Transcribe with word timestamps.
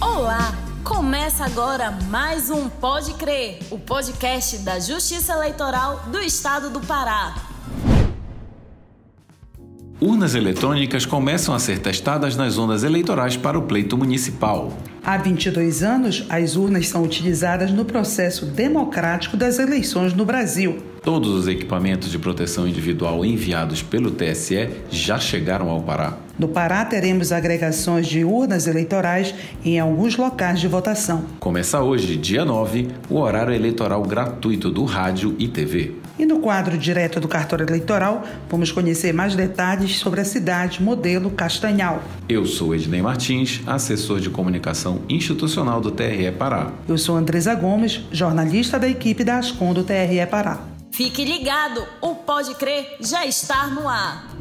Olá! 0.00 0.54
Começa 0.84 1.44
agora 1.44 1.90
mais 2.10 2.50
um 2.50 2.68
Pode 2.68 3.14
Crer, 3.14 3.58
o 3.70 3.78
podcast 3.78 4.58
da 4.58 4.78
Justiça 4.78 5.32
Eleitoral 5.32 6.04
do 6.08 6.18
Estado 6.18 6.68
do 6.68 6.80
Pará. 6.80 7.34
Urnas 10.00 10.34
eletrônicas 10.34 11.06
começam 11.06 11.54
a 11.54 11.58
ser 11.60 11.78
testadas 11.78 12.36
nas 12.36 12.54
zonas 12.54 12.82
eleitorais 12.82 13.36
para 13.36 13.56
o 13.58 13.62
pleito 13.62 13.96
municipal. 13.96 14.76
Há 15.04 15.16
22 15.16 15.82
anos, 15.82 16.26
as 16.28 16.56
urnas 16.56 16.88
são 16.88 17.04
utilizadas 17.04 17.70
no 17.70 17.84
processo 17.84 18.44
democrático 18.44 19.36
das 19.36 19.58
eleições 19.58 20.12
no 20.12 20.26
Brasil. 20.26 20.82
Todos 21.02 21.30
os 21.30 21.48
equipamentos 21.48 22.10
de 22.10 22.18
proteção 22.18 22.66
individual 22.66 23.24
enviados 23.24 23.82
pelo 23.82 24.10
TSE 24.10 24.68
já 24.90 25.18
chegaram 25.18 25.70
ao 25.70 25.80
Pará. 25.80 26.18
No 26.38 26.48
Pará, 26.48 26.84
teremos 26.84 27.30
agregações 27.30 28.06
de 28.06 28.24
urnas 28.24 28.66
eleitorais 28.66 29.34
em 29.64 29.78
alguns 29.78 30.16
locais 30.16 30.60
de 30.60 30.66
votação. 30.66 31.24
Começa 31.38 31.80
hoje, 31.80 32.16
dia 32.16 32.44
9, 32.44 32.88
o 33.10 33.18
horário 33.18 33.54
eleitoral 33.54 34.02
gratuito 34.02 34.70
do 34.70 34.84
rádio 34.84 35.36
e 35.38 35.46
TV. 35.46 35.96
E 36.18 36.26
no 36.26 36.40
quadro 36.40 36.76
direto 36.78 37.20
do 37.20 37.28
cartório 37.28 37.66
eleitoral, 37.66 38.24
vamos 38.48 38.70
conhecer 38.70 39.12
mais 39.12 39.34
detalhes 39.34 39.98
sobre 39.98 40.20
a 40.20 40.24
cidade 40.24 40.82
modelo 40.82 41.30
Castanhal. 41.30 42.02
Eu 42.28 42.46
sou 42.46 42.74
Ednei 42.74 43.02
Martins, 43.02 43.60
assessor 43.66 44.20
de 44.20 44.30
comunicação 44.30 45.02
institucional 45.08 45.80
do 45.80 45.90
TRE 45.90 46.30
Pará. 46.32 46.72
Eu 46.88 46.96
sou 46.96 47.16
Andresa 47.16 47.54
Gomes, 47.54 48.00
jornalista 48.10 48.78
da 48.78 48.88
equipe 48.88 49.24
da 49.24 49.38
Ascom 49.38 49.72
do 49.72 49.84
TRE 49.84 50.26
Pará. 50.30 50.60
Fique 50.92 51.24
ligado, 51.24 51.86
o 52.02 52.14
Pode 52.14 52.54
Crer 52.56 52.98
já 53.00 53.24
está 53.24 53.66
no 53.68 53.88
ar. 53.88 54.31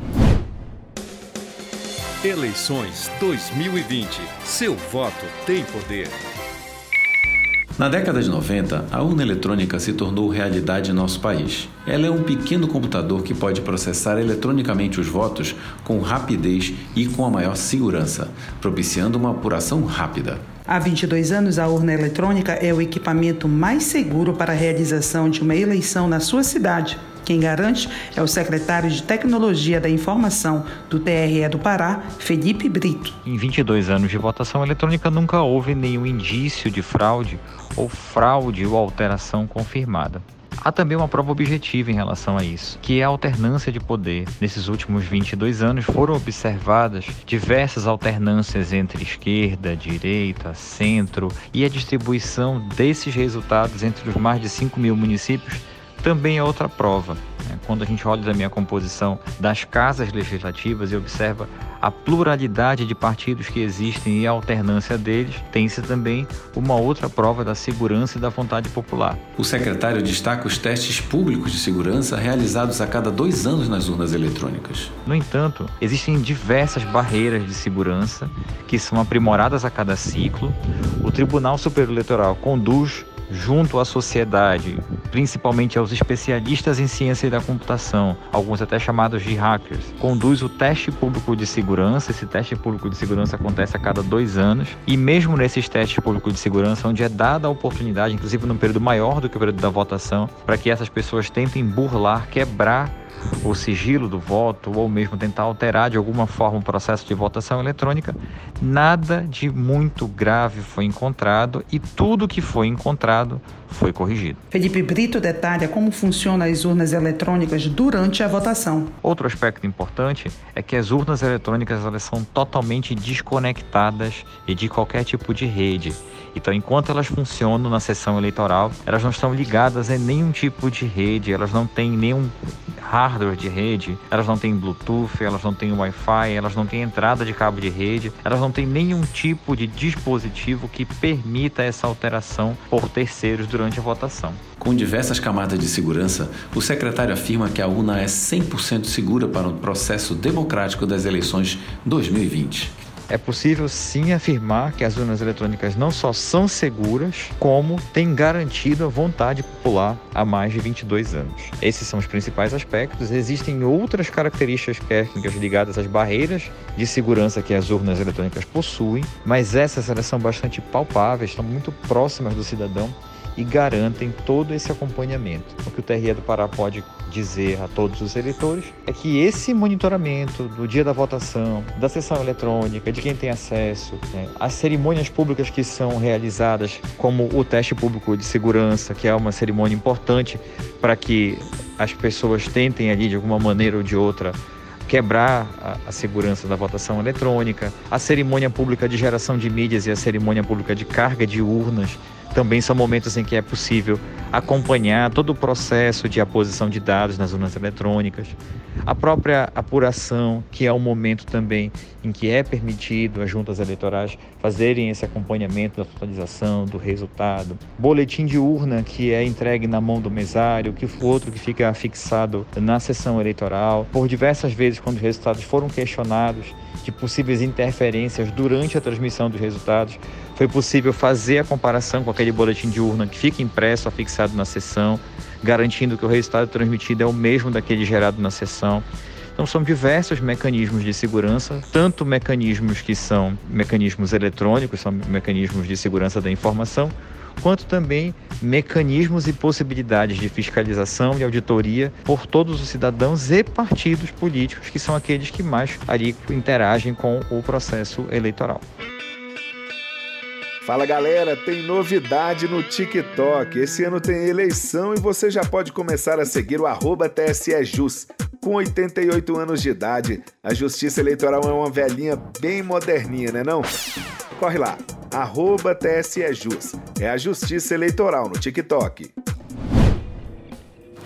Eleições 2.24 3.10
2020. 3.20 4.22
Seu 4.46 4.76
voto 4.76 5.26
tem 5.44 5.64
poder. 5.64 6.08
Na 7.80 7.90
década 7.90 8.22
de 8.22 8.30
90, 8.30 8.86
a 8.92 9.02
urna 9.02 9.24
eletrônica 9.24 9.80
se 9.80 9.92
tornou 9.92 10.30
realidade 10.30 10.92
em 10.92 10.94
nosso 10.94 11.20
país. 11.20 11.68
Ela 11.84 12.06
é 12.06 12.12
um 12.12 12.22
pequeno 12.22 12.68
computador 12.68 13.24
que 13.24 13.34
pode 13.34 13.62
processar 13.62 14.20
eletronicamente 14.20 15.02
os 15.02 15.08
votos 15.08 15.56
com 15.84 16.00
rapidez 16.00 16.72
e 16.96 17.08
com 17.08 17.26
a 17.26 17.30
maior 17.32 17.56
segurança, 17.56 18.30
propiciando 18.62 19.18
uma 19.18 19.32
apuração 19.32 19.84
rápida. 19.84 20.40
Há 20.68 20.78
22 20.78 21.32
anos, 21.32 21.58
a 21.58 21.68
urna 21.68 21.92
eletrônica 21.92 22.52
é 22.52 22.72
o 22.72 22.80
equipamento 22.80 23.48
mais 23.48 23.86
seguro 23.86 24.34
para 24.34 24.54
a 24.54 24.56
realização 24.56 25.28
de 25.28 25.42
uma 25.42 25.56
eleição 25.56 26.08
na 26.08 26.20
sua 26.20 26.44
cidade. 26.44 27.00
Quem 27.26 27.40
garante 27.40 27.90
é 28.16 28.22
o 28.22 28.28
secretário 28.28 28.90
de 28.90 29.04
Tecnologia 29.04 29.80
da 29.80 29.90
Informação 29.90 30.66
do 30.90 31.00
TRE 31.00 31.48
do 31.50 31.60
Pará, 31.60 32.02
Felipe 32.20 32.68
Brito. 32.68 33.14
Em 33.26 33.38
22 33.38 33.90
anos 33.90 34.10
de 34.10 34.18
votação 34.18 34.64
eletrônica, 34.64 35.10
nunca 35.10 35.42
houve 35.42 35.76
nenhum 35.76 36.06
indício 36.06 36.70
de 36.72 36.82
fraude 36.82 37.40
ou 37.76 37.88
fraude 37.88 38.66
ou 38.66 38.78
alteração 38.78 39.48
confirmada. 39.48 40.22
Há 40.64 40.72
também 40.72 40.96
uma 40.96 41.08
prova 41.08 41.32
objetiva 41.32 41.90
em 41.90 41.96
relação 41.96 42.38
a 42.38 42.44
isso, 42.44 42.78
que 42.84 43.00
é 43.00 43.04
a 43.04 43.08
alternância 43.08 43.72
de 43.72 43.80
poder. 43.80 44.28
Nesses 44.40 44.68
últimos 44.68 45.06
22 45.06 45.64
anos 45.64 45.86
foram 45.86 46.14
observadas 46.16 47.06
diversas 47.26 47.88
alternâncias 47.88 48.72
entre 48.72 49.02
esquerda, 49.02 49.76
direita, 49.76 50.54
centro 50.54 51.30
e 51.52 51.66
a 51.66 51.70
distribuição 51.70 52.68
desses 52.76 53.16
resultados 53.16 53.82
entre 53.82 54.08
os 54.08 54.16
mais 54.16 54.40
de 54.40 54.50
5 54.50 54.80
mil 54.80 54.96
municípios 54.96 55.60
também 56.04 56.38
é 56.38 56.44
outra 56.44 56.68
prova. 56.68 57.16
Né? 57.48 57.60
Quando 57.66 57.84
a 57.84 57.86
gente 57.86 58.08
olha 58.08 58.22
da 58.22 58.34
minha 58.34 58.50
composição 58.50 59.20
das 59.40 59.64
casas 59.64 60.12
legislativas 60.12 60.92
e 60.92 60.96
observa 60.96 61.48
a 61.82 61.90
pluralidade 61.90 62.86
de 62.86 62.94
partidos 62.94 63.48
que 63.48 63.60
existem 63.60 64.20
e 64.20 64.28
a 64.28 64.32
alternância 64.32 64.98
deles, 64.98 65.36
tem-se 65.52 65.82
também 65.82 66.28
uma 66.56 66.76
outra 66.76 67.10
prova 67.10 67.44
da 67.44 67.56
segurança 67.56 68.18
e 68.18 68.22
da 68.22 68.30
vontade 68.30 68.70
popular. 68.70 69.18
O 69.36 69.44
secretário 69.44 70.02
destaca 70.04 70.48
os 70.48 70.60
testes 70.60 71.02
públicos 71.02 71.52
de 71.52 71.58
segurança 71.58 72.16
realizados 72.16 72.80
a 72.82 72.88
cada 72.88 73.10
dois 73.10 73.48
anos 73.48 73.68
nas 73.68 73.90
urnas 73.90 74.14
eletrônicas. 74.14 74.92
No 75.08 75.16
entanto, 75.16 75.68
existem 75.82 76.22
diversas 76.22 76.84
barreiras 76.84 77.46
de 77.46 77.54
segurança 77.54 78.30
que 78.68 78.78
são 78.78 79.02
aprimoradas 79.02 79.66
a 79.66 79.70
cada 79.72 79.96
ciclo. 79.96 80.54
O 81.04 81.12
Tribunal 81.12 81.58
Superior 81.58 81.92
Eleitoral 81.92 82.36
conduz 82.36 83.04
junto 83.32 83.80
à 83.80 83.86
sociedade, 83.86 84.78
principalmente 85.10 85.78
aos 85.80 85.92
especialistas 85.92 86.80
em 86.80 86.88
ciência 86.88 87.30
da 87.30 87.40
computação, 87.42 88.16
alguns 88.32 88.62
até 88.62 88.78
chamados 88.78 89.24
de 89.24 89.34
hackers, 89.34 89.94
conduz 90.00 90.42
o 90.42 90.50
teste 90.50 90.92
público 90.92 91.36
de 91.36 91.46
segurança. 91.46 92.12
Esse 92.12 92.26
teste 92.26 92.56
público 92.56 92.90
de 92.90 92.98
segurança 92.98 93.36
acontece 93.36 93.76
a 93.78 93.80
cada 93.80 94.04
dois 94.04 94.38
anos, 94.38 94.70
e 94.86 94.98
mesmo 94.98 95.38
nesses 95.38 95.68
testes 95.70 96.04
públicos 96.04 96.34
de 96.34 96.40
segurança, 96.40 96.88
onde 96.88 97.04
é 97.04 97.10
dada 97.10 97.48
a 97.48 97.52
oportunidade, 97.52 98.14
inclusive 98.14 98.46
num 98.46 98.58
período 98.58 98.82
maior 98.82 99.22
do 99.22 99.30
que 99.30 99.38
o 99.38 99.40
período 99.40 99.62
da 99.62 99.70
votação, 99.70 100.30
para 100.46 100.58
que 100.58 100.70
essas 100.70 100.90
pessoas 100.90 101.30
tentem 101.30 101.64
burlar, 101.64 102.28
quebrar 102.28 103.01
o 103.44 103.54
sigilo 103.56 104.08
do 104.08 104.20
voto 104.20 104.72
ou 104.76 104.88
mesmo 104.88 105.18
tentar 105.18 105.44
alterar 105.44 105.90
de 105.90 105.98
alguma 105.98 106.28
forma 106.28 106.60
o 106.60 106.62
processo 106.62 107.06
de 107.06 107.14
votação 107.14 107.60
eletrônica, 107.60 108.16
nada 108.62 109.26
de 109.28 109.50
muito 109.50 110.08
grave 110.08 110.62
foi 110.62 110.86
encontrado 110.86 111.64
e 111.72 111.80
tudo 111.80 112.28
que 112.28 112.42
foi 112.42 112.68
encontrado 112.68 113.42
foi 113.68 113.94
corrigido. 113.94 114.38
Felipe 114.50 114.84
Brito 114.84 115.20
detalha 115.20 115.68
como 115.68 115.92
funcionam 115.92 116.46
as 116.46 116.66
urnas 116.66 116.94
eletrônicas 116.94 117.66
durante 117.68 118.22
a 118.22 118.28
votação. 118.28 118.88
Outro 119.02 119.26
aspecto 119.26 119.66
importante 119.66 120.30
é 120.54 120.62
que 120.62 120.76
as 120.76 120.92
urnas 120.92 121.22
eletrônicas 121.22 121.86
elas 121.86 122.04
são 122.04 122.24
totalmente 122.24 122.94
desconectadas 122.94 124.26
de 124.46 124.68
qualquer 124.68 125.04
tipo 125.04 125.34
de 125.34 125.46
rede. 125.46 125.94
Então, 126.36 126.54
enquanto 126.54 126.92
elas 126.92 127.08
funcionam 127.08 127.70
na 127.70 127.80
sessão 127.80 128.18
eleitoral, 128.18 128.72
elas 128.86 129.04
não 129.04 129.10
estão 129.10 129.34
ligadas 129.34 129.90
a 129.90 129.98
nenhum 129.98 130.32
tipo 130.32 130.72
de 130.72 130.86
rede, 130.86 131.34
elas 131.34 131.52
não 131.52 131.68
têm 131.68 131.92
nenhum 131.92 132.30
hardware 132.92 133.38
de 133.38 133.48
rede, 133.48 133.98
elas 134.10 134.28
não 134.28 134.38
têm 134.38 134.54
Bluetooth, 134.54 135.24
elas 135.24 135.42
não 135.42 135.54
têm 135.54 135.72
Wi-Fi, 135.72 136.34
elas 136.36 136.54
não 136.54 136.66
têm 136.66 136.82
entrada 136.82 137.24
de 137.24 137.32
cabo 137.32 137.62
de 137.62 137.70
rede, 137.70 138.12
elas 138.22 138.42
não 138.42 138.52
têm 138.52 138.66
nenhum 138.66 139.02
tipo 139.04 139.56
de 139.56 139.66
dispositivo 139.66 140.68
que 140.68 140.84
permita 140.84 141.64
essa 141.64 141.88
alteração 141.88 142.58
por 142.70 142.90
terceiros 142.90 143.48
durante 143.48 143.80
a 143.80 143.82
votação. 143.82 144.34
Com 144.60 144.76
diversas 144.76 145.22
camadas 145.22 145.58
de 145.58 145.68
segurança, 145.68 146.30
o 146.54 146.62
secretário 146.62 147.14
afirma 147.14 147.50
que 147.50 147.62
a 147.62 147.68
urna 147.68 148.02
é 148.02 148.06
100% 148.06 148.84
segura 148.84 149.26
para 149.26 149.48
o 149.48 149.54
processo 149.54 150.14
democrático 150.14 150.86
das 150.86 151.06
eleições 151.06 151.58
2020 151.86 152.81
é 153.12 153.18
possível 153.18 153.68
sim 153.68 154.14
afirmar 154.14 154.72
que 154.72 154.86
as 154.86 154.96
urnas 154.96 155.22
eletrônicas 155.22 155.76
não 155.76 155.92
só 155.92 156.14
são 156.14 156.48
seguras, 156.48 157.30
como 157.38 157.76
têm 157.94 158.16
garantido 158.16 158.86
a 158.86 158.88
vontade 158.88 159.44
popular 159.44 159.98
há 160.16 160.24
mais 160.24 160.54
de 160.54 160.60
22 160.60 161.14
anos. 161.14 161.42
Esses 161.62 161.86
são 161.86 162.00
os 162.00 162.08
principais 162.08 162.54
aspectos. 162.54 163.12
Existem 163.12 163.64
outras 163.66 164.10
características 164.10 164.80
técnicas 164.88 165.36
ligadas 165.36 165.78
às 165.78 165.88
barreiras 165.88 166.50
de 166.78 166.88
segurança 166.88 167.42
que 167.42 167.54
as 167.54 167.70
urnas 167.70 168.00
eletrônicas 168.00 168.46
possuem, 168.46 169.04
mas 169.26 169.56
essas 169.56 169.90
elas 169.90 170.06
são 170.06 170.18
bastante 170.18 170.62
palpáveis, 170.62 171.32
estão 171.32 171.44
muito 171.44 171.70
próximas 171.70 172.34
do 172.34 172.46
cidadão 172.46 172.90
e 173.38 173.44
garantem 173.44 174.14
todo 174.26 174.54
esse 174.54 174.72
acompanhamento. 174.72 175.56
O 175.66 175.72
que 175.72 175.80
o 175.80 175.84
TRE 175.84 176.14
do 176.14 176.22
Pará 176.22 176.48
pode 176.48 176.84
dizer 177.12 177.62
a 177.62 177.68
todos 177.68 178.02
os 178.02 178.16
eleitores 178.16 178.66
é 178.88 178.94
que 178.94 179.20
esse 179.20 179.54
monitoramento 179.54 180.44
do 180.44 180.68
dia 180.68 180.84
da 180.84 180.94
votação, 180.94 181.64
da 181.78 181.90
sessão 181.90 182.22
eletrônica, 182.22 182.92
de 182.92 183.02
quem 183.02 183.16
tem 183.16 183.30
acesso, 183.30 183.96
né, 184.14 184.28
as 184.40 184.54
cerimônias 184.54 185.10
públicas 185.10 185.50
que 185.50 185.64
são 185.64 185.98
realizadas, 185.98 186.80
como 186.98 187.30
o 187.34 187.44
teste 187.44 187.76
público 187.76 188.16
de 188.16 188.24
segurança, 188.24 188.94
que 188.94 189.08
é 189.08 189.14
uma 189.14 189.32
cerimônia 189.32 189.76
importante 189.76 190.40
para 190.80 190.96
que 190.96 191.38
as 191.78 191.94
pessoas 191.94 192.48
tentem 192.48 192.92
ali 192.92 193.10
de 193.10 193.16
alguma 193.16 193.40
maneira 193.40 193.78
ou 193.78 193.84
de 193.84 193.96
outra 193.96 194.32
quebrar 194.88 195.50
a, 195.62 195.78
a, 195.88 195.92
segurança 195.92 196.50
da 196.50 196.56
votação 196.58 197.00
eletrônica, 197.00 197.72
a 197.90 197.98
cerimônia 197.98 198.50
pública 198.50 198.90
de 198.90 198.98
geração 198.98 199.38
de 199.38 199.50
mídias 199.50 199.88
e 199.88 199.92
a 199.92 199.96
cerimônia 199.96 200.44
pública 200.44 200.76
de 200.76 200.84
carga 200.84 201.26
de 201.26 201.42
urnas 201.42 201.98
também 202.34 202.62
são 202.62 202.76
momentos 202.76 203.18
em 203.18 203.24
que 203.24 203.36
é 203.36 203.42
possível 203.42 204.00
acompanhar 204.32 205.12
todo 205.12 205.32
o 205.32 205.36
processo 205.36 206.08
de 206.08 206.22
aposição 206.22 206.70
de 206.70 206.80
dados 206.80 207.18
nas 207.18 207.34
urnas 207.34 207.56
eletrônicas. 207.56 208.28
A 208.86 208.96
própria 208.96 209.50
apuração, 209.54 210.44
que 210.50 210.66
é 210.66 210.72
o 210.72 210.80
momento 210.80 211.26
também 211.26 211.72
em 212.04 212.12
que 212.12 212.30
é 212.30 212.42
permitido 212.42 213.22
às 213.22 213.30
juntas 213.30 213.60
eleitorais 213.60 214.18
fazerem 214.40 214.90
esse 214.90 215.04
acompanhamento 215.04 215.78
da 215.78 215.86
totalização 215.86 216.66
do 216.66 216.78
resultado. 216.78 217.60
Boletim 217.78 218.26
de 218.26 218.38
urna, 218.38 218.82
que 218.82 219.12
é 219.12 219.24
entregue 219.24 219.68
na 219.68 219.82
mão 219.82 220.00
do 220.00 220.10
mesário, 220.10 220.74
que 220.74 220.86
o 220.86 221.06
outro 221.06 221.32
que 221.32 221.38
fica 221.38 221.72
fixado 221.74 222.48
na 222.56 222.80
sessão 222.80 223.20
eleitoral. 223.20 223.86
Por 223.92 224.08
diversas 224.08 224.54
vezes, 224.54 224.80
quando 224.80 224.96
os 224.96 225.02
resultados 225.02 225.44
foram 225.44 225.68
questionados, 225.68 226.56
de 226.84 226.92
possíveis 226.92 227.42
interferências 227.42 228.32
durante 228.32 228.78
a 228.78 228.82
transmissão 228.82 229.30
dos 229.30 229.40
resultados, 229.40 230.00
foi 230.36 230.48
possível 230.48 230.94
fazer 230.94 231.40
a 231.40 231.44
comparação 231.44 232.04
com 232.04 232.10
aquele 232.10 232.32
boletim 232.32 232.70
de 232.70 232.80
urna 232.80 233.06
que 233.08 233.18
fica 233.18 233.42
impresso, 233.42 233.88
afixado 233.88 234.36
na 234.36 234.46
sessão, 234.46 235.00
garantindo 235.44 235.98
que 235.98 236.06
o 236.06 236.08
resultado 236.08 236.48
transmitido 236.48 237.04
é 237.04 237.06
o 237.06 237.14
mesmo 237.14 237.52
daquele 237.52 237.86
gerado 237.86 238.22
na 238.22 238.32
sessão. 238.32 238.84
Então 239.34 239.46
são 239.46 239.64
diversos 239.64 240.20
mecanismos 240.20 240.84
de 240.84 240.94
segurança, 240.94 241.62
tanto 241.72 242.06
mecanismos 242.06 242.82
que 242.82 242.94
são 242.94 243.38
mecanismos 243.50 244.14
eletrônicos, 244.14 244.80
são 244.80 244.92
mecanismos 244.92 245.68
de 245.68 245.78
segurança 245.78 246.20
da 246.20 246.30
informação, 246.30 246.92
quanto 247.42 247.66
também 247.66 248.14
mecanismos 248.42 249.28
e 249.28 249.34
possibilidades 249.34 250.18
de 250.18 250.28
fiscalização 250.28 251.18
e 251.18 251.24
auditoria 251.24 251.92
por 252.04 252.28
todos 252.28 252.62
os 252.62 252.70
cidadãos 252.70 253.32
e 253.32 253.44
partidos 253.44 254.12
políticos, 254.12 254.70
que 254.70 254.78
são 254.78 254.96
aqueles 254.96 255.30
que 255.30 255.42
mais 255.42 255.80
ali 255.88 256.16
interagem 256.30 256.94
com 256.94 257.20
o 257.32 257.42
processo 257.42 258.06
eleitoral. 258.12 258.62
Fala 260.66 260.86
galera, 260.86 261.36
tem 261.36 261.64
novidade 261.64 262.48
no 262.48 262.62
TikTok. 262.62 263.58
Esse 263.58 263.84
ano 263.84 264.00
tem 264.00 264.30
eleição 264.30 264.94
e 264.94 265.00
você 265.00 265.32
já 265.32 265.44
pode 265.44 265.72
começar 265.72 266.20
a 266.20 266.26
seguir 266.26 266.62
o 266.62 266.68
arroba 266.68 267.10
TSEJus. 267.10 268.06
Com 268.40 268.56
88 268.56 269.38
anos 269.38 269.62
de 269.62 269.70
idade, 269.70 270.24
a 270.44 270.54
Justiça 270.54 271.02
Eleitoral 271.02 271.42
é 271.46 271.52
uma 271.52 271.70
velhinha 271.70 272.16
bem 272.40 272.62
moderninha, 272.62 273.32
né 273.32 273.44
não? 273.44 273.64
Corre 274.40 274.60
lá, 274.60 274.78
arroba 275.12 275.74
TSEJus. 275.74 276.76
É 277.00 277.10
a 277.10 277.18
Justiça 277.18 277.74
Eleitoral 277.74 278.30
no 278.30 278.40
TikTok. 278.40 279.12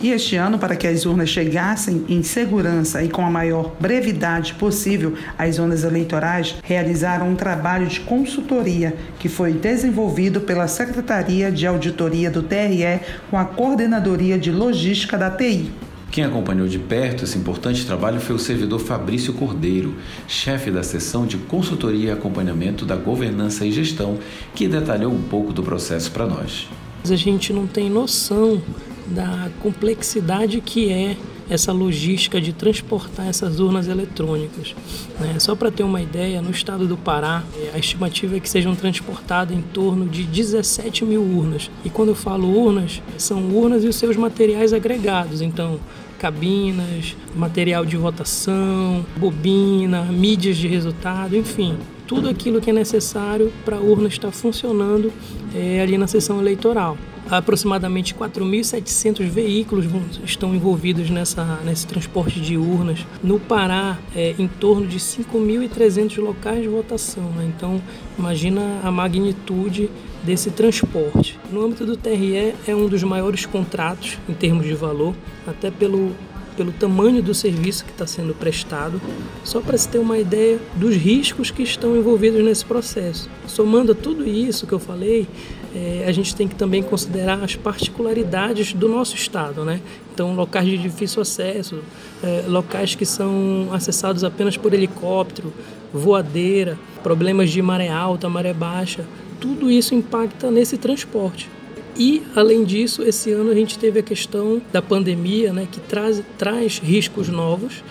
E 0.06 0.12
este 0.12 0.36
ano, 0.36 0.60
para 0.60 0.76
que 0.76 0.86
as 0.86 1.04
urnas 1.04 1.30
chegassem 1.30 2.06
em 2.08 2.22
segurança 2.22 3.04
e 3.04 3.10
com 3.10 3.26
a 3.26 3.30
maior 3.32 3.72
brevidade 3.80 4.54
possível 4.54 5.16
às 5.36 5.56
zonas 5.56 5.84
eleitorais, 5.84 6.58
realizaram 6.64 7.28
um 7.32 7.36
trabalho 7.36 7.88
de 7.88 8.02
consultoria 8.02 8.96
que 9.18 9.28
foi 9.28 9.52
desenvolvido 9.52 10.42
pela 10.42 10.68
Secretaria 10.68 11.52
de 11.52 11.66
Auditoria 11.66 12.30
do 12.30 12.44
TRE 12.44 13.00
com 13.32 13.38
a 13.40 13.46
Coordenadoria 13.46 14.38
de 14.38 14.52
Logística 14.52 15.18
da 15.18 15.32
TI. 15.32 15.72
Quem 16.12 16.24
acompanhou 16.24 16.68
de 16.68 16.78
perto 16.78 17.24
esse 17.24 17.40
importante 17.40 17.84
trabalho 17.84 18.20
foi 18.20 18.36
o 18.36 18.40
servidor 18.40 18.82
Fabrício 18.82 19.34
Cordeiro, 19.34 19.96
chefe 20.28 20.70
da 20.70 20.84
seção 20.84 21.26
de 21.26 21.38
consultoria 21.38 22.10
e 22.10 22.12
acompanhamento 22.12 22.86
da 22.86 22.96
governança 22.96 23.66
e 23.66 23.72
gestão, 23.72 24.20
que 24.54 24.68
detalhou 24.68 25.12
um 25.12 25.24
pouco 25.24 25.52
do 25.52 25.64
processo 25.64 26.12
para 26.12 26.28
nós. 26.28 26.70
A 27.10 27.16
gente 27.16 27.52
não 27.52 27.66
tem 27.66 27.90
noção 27.90 28.62
da 29.08 29.50
complexidade 29.62 30.62
que 30.62 30.92
é 30.92 31.18
essa 31.50 31.72
logística 31.72 32.42
de 32.42 32.54
transportar 32.54 33.28
essas 33.28 33.60
urnas 33.60 33.88
eletrônicas. 33.88 34.76
Né? 35.20 35.38
Só 35.40 35.56
para 35.56 35.72
ter 35.72 35.84
uma 35.84 36.02
ideia, 36.02 36.42
no 36.42 36.50
estado 36.50 36.88
do 36.88 36.98
Pará, 36.98 37.44
a 37.74 37.78
estimativa 37.78 38.38
é 38.38 38.40
que 38.40 38.50
sejam 38.50 38.76
transportadas 38.76 39.56
em 39.56 39.62
torno 39.62 40.08
de 40.08 40.24
17 40.24 41.06
mil 41.06 41.22
urnas. 41.22 41.70
E 41.84 41.90
quando 41.90 42.10
eu 42.10 42.16
falo 42.16 42.48
urnas, 42.48 43.02
são 43.18 43.48
urnas 43.50 43.84
e 43.84 43.88
os 43.88 43.96
seus 43.96 44.18
materiais 44.18 44.74
agregados. 44.74 45.42
Então, 45.42 45.80
cabinas, 46.18 47.16
material 47.36 47.86
de 47.86 47.98
votação, 47.98 49.06
bobina, 49.18 50.04
mídias 50.04 50.58
de 50.58 50.68
resultado, 50.68 51.38
enfim, 51.38 51.78
tudo 52.08 52.30
aquilo 52.30 52.62
que 52.62 52.70
é 52.70 52.74
necessário 52.74 53.52
para 53.64 53.78
a 53.78 53.80
urna 53.80 54.08
estar 54.08 54.32
funcionando 54.32 55.12
é, 55.54 55.82
ali 55.82 55.98
na 55.98 56.08
sessão 56.08 56.40
eleitoral. 56.40 56.98
Aproximadamente 57.30 58.14
4.700 58.14 59.28
veículos 59.28 59.86
vão, 59.86 60.04
estão 60.24 60.54
envolvidos 60.54 61.10
nessa, 61.10 61.60
nesse 61.64 61.88
transporte 61.88 62.40
de 62.40 62.58
urnas. 62.58 63.06
No 63.24 63.40
Pará, 63.40 63.98
é, 64.16 64.36
em 64.38 64.48
torno 64.48 64.88
de 64.88 65.00
5.300 65.00 66.18
locais 66.20 66.62
de 66.62 66.68
votação. 66.68 67.24
Né? 67.32 67.52
Então, 67.56 67.82
imagina 68.18 68.80
a 68.84 68.92
magnitude 68.92 69.90
desse 70.24 70.52
transporte. 70.52 71.40
No 71.52 71.64
âmbito 71.64 71.86
do 71.86 71.98
TRE, 71.98 72.54
é 72.68 72.76
um 72.76 72.88
dos 72.88 73.04
maiores 73.04 73.46
contratos 73.46 74.18
em 74.28 74.34
termos 74.34 74.66
de 74.66 74.74
valor, 74.74 75.16
até 75.48 75.70
pelo 75.70 76.16
pelo 76.56 76.72
tamanho 76.72 77.22
do 77.22 77.34
serviço 77.34 77.86
que 77.86 77.92
está 77.92 78.08
sendo 78.08 78.34
prestado, 78.34 79.02
só 79.44 79.62
para 79.62 79.78
se 79.78 79.88
ter 79.88 80.00
uma 80.00 80.18
ideia 80.18 80.60
dos 80.76 80.96
riscos 80.96 81.52
que 81.52 81.64
estão 81.64 81.96
envolvidos 81.96 82.44
nesse 82.44 82.66
processo. 82.66 83.30
Somando 83.48 83.92
a 83.92 83.96
tudo 83.96 84.28
isso 84.28 84.66
que 84.66 84.74
eu 84.74 84.80
falei, 84.80 85.28
é, 85.76 86.06
a 86.08 86.12
gente 86.12 86.34
tem 86.34 86.48
que 86.48 86.56
também 86.56 86.82
considerar 86.82 87.44
as 87.44 87.56
particularidades 87.56 88.74
do 88.74 88.88
nosso 88.88 89.16
estado, 89.16 89.66
né? 89.66 89.82
Então, 90.14 90.34
locais 90.34 90.66
de 90.66 90.78
difícil 90.78 91.22
acesso, 91.22 91.80
é, 92.24 92.46
locais 92.48 92.96
que 92.96 93.06
são 93.06 93.70
acessados 93.74 94.24
apenas 94.24 94.56
por 94.56 94.74
helicóptero, 94.74 95.52
voadeira, 95.94 96.80
problemas 97.04 97.52
de 97.52 97.62
maré 97.62 97.90
alta, 97.90 98.30
maré 98.30 98.54
baixa, 98.54 99.06
tudo 99.40 99.70
isso 99.70 99.94
impacta 99.94 100.50
nesse 100.50 100.78
transporte. 100.78 101.50
E, 101.98 102.24
além 102.36 102.64
disso, 102.66 103.04
esse 103.04 103.32
ano 103.32 103.52
a 103.52 103.56
gente 103.56 103.80
teve 103.80 104.00
a 104.00 104.04
questão 104.04 104.62
da 104.72 104.82
pandemia, 104.82 105.54
né, 105.54 105.68
que 105.72 105.80
traz, 105.80 106.22
traz 106.38 106.78
riscos 106.78 107.30
novos, 107.30 107.84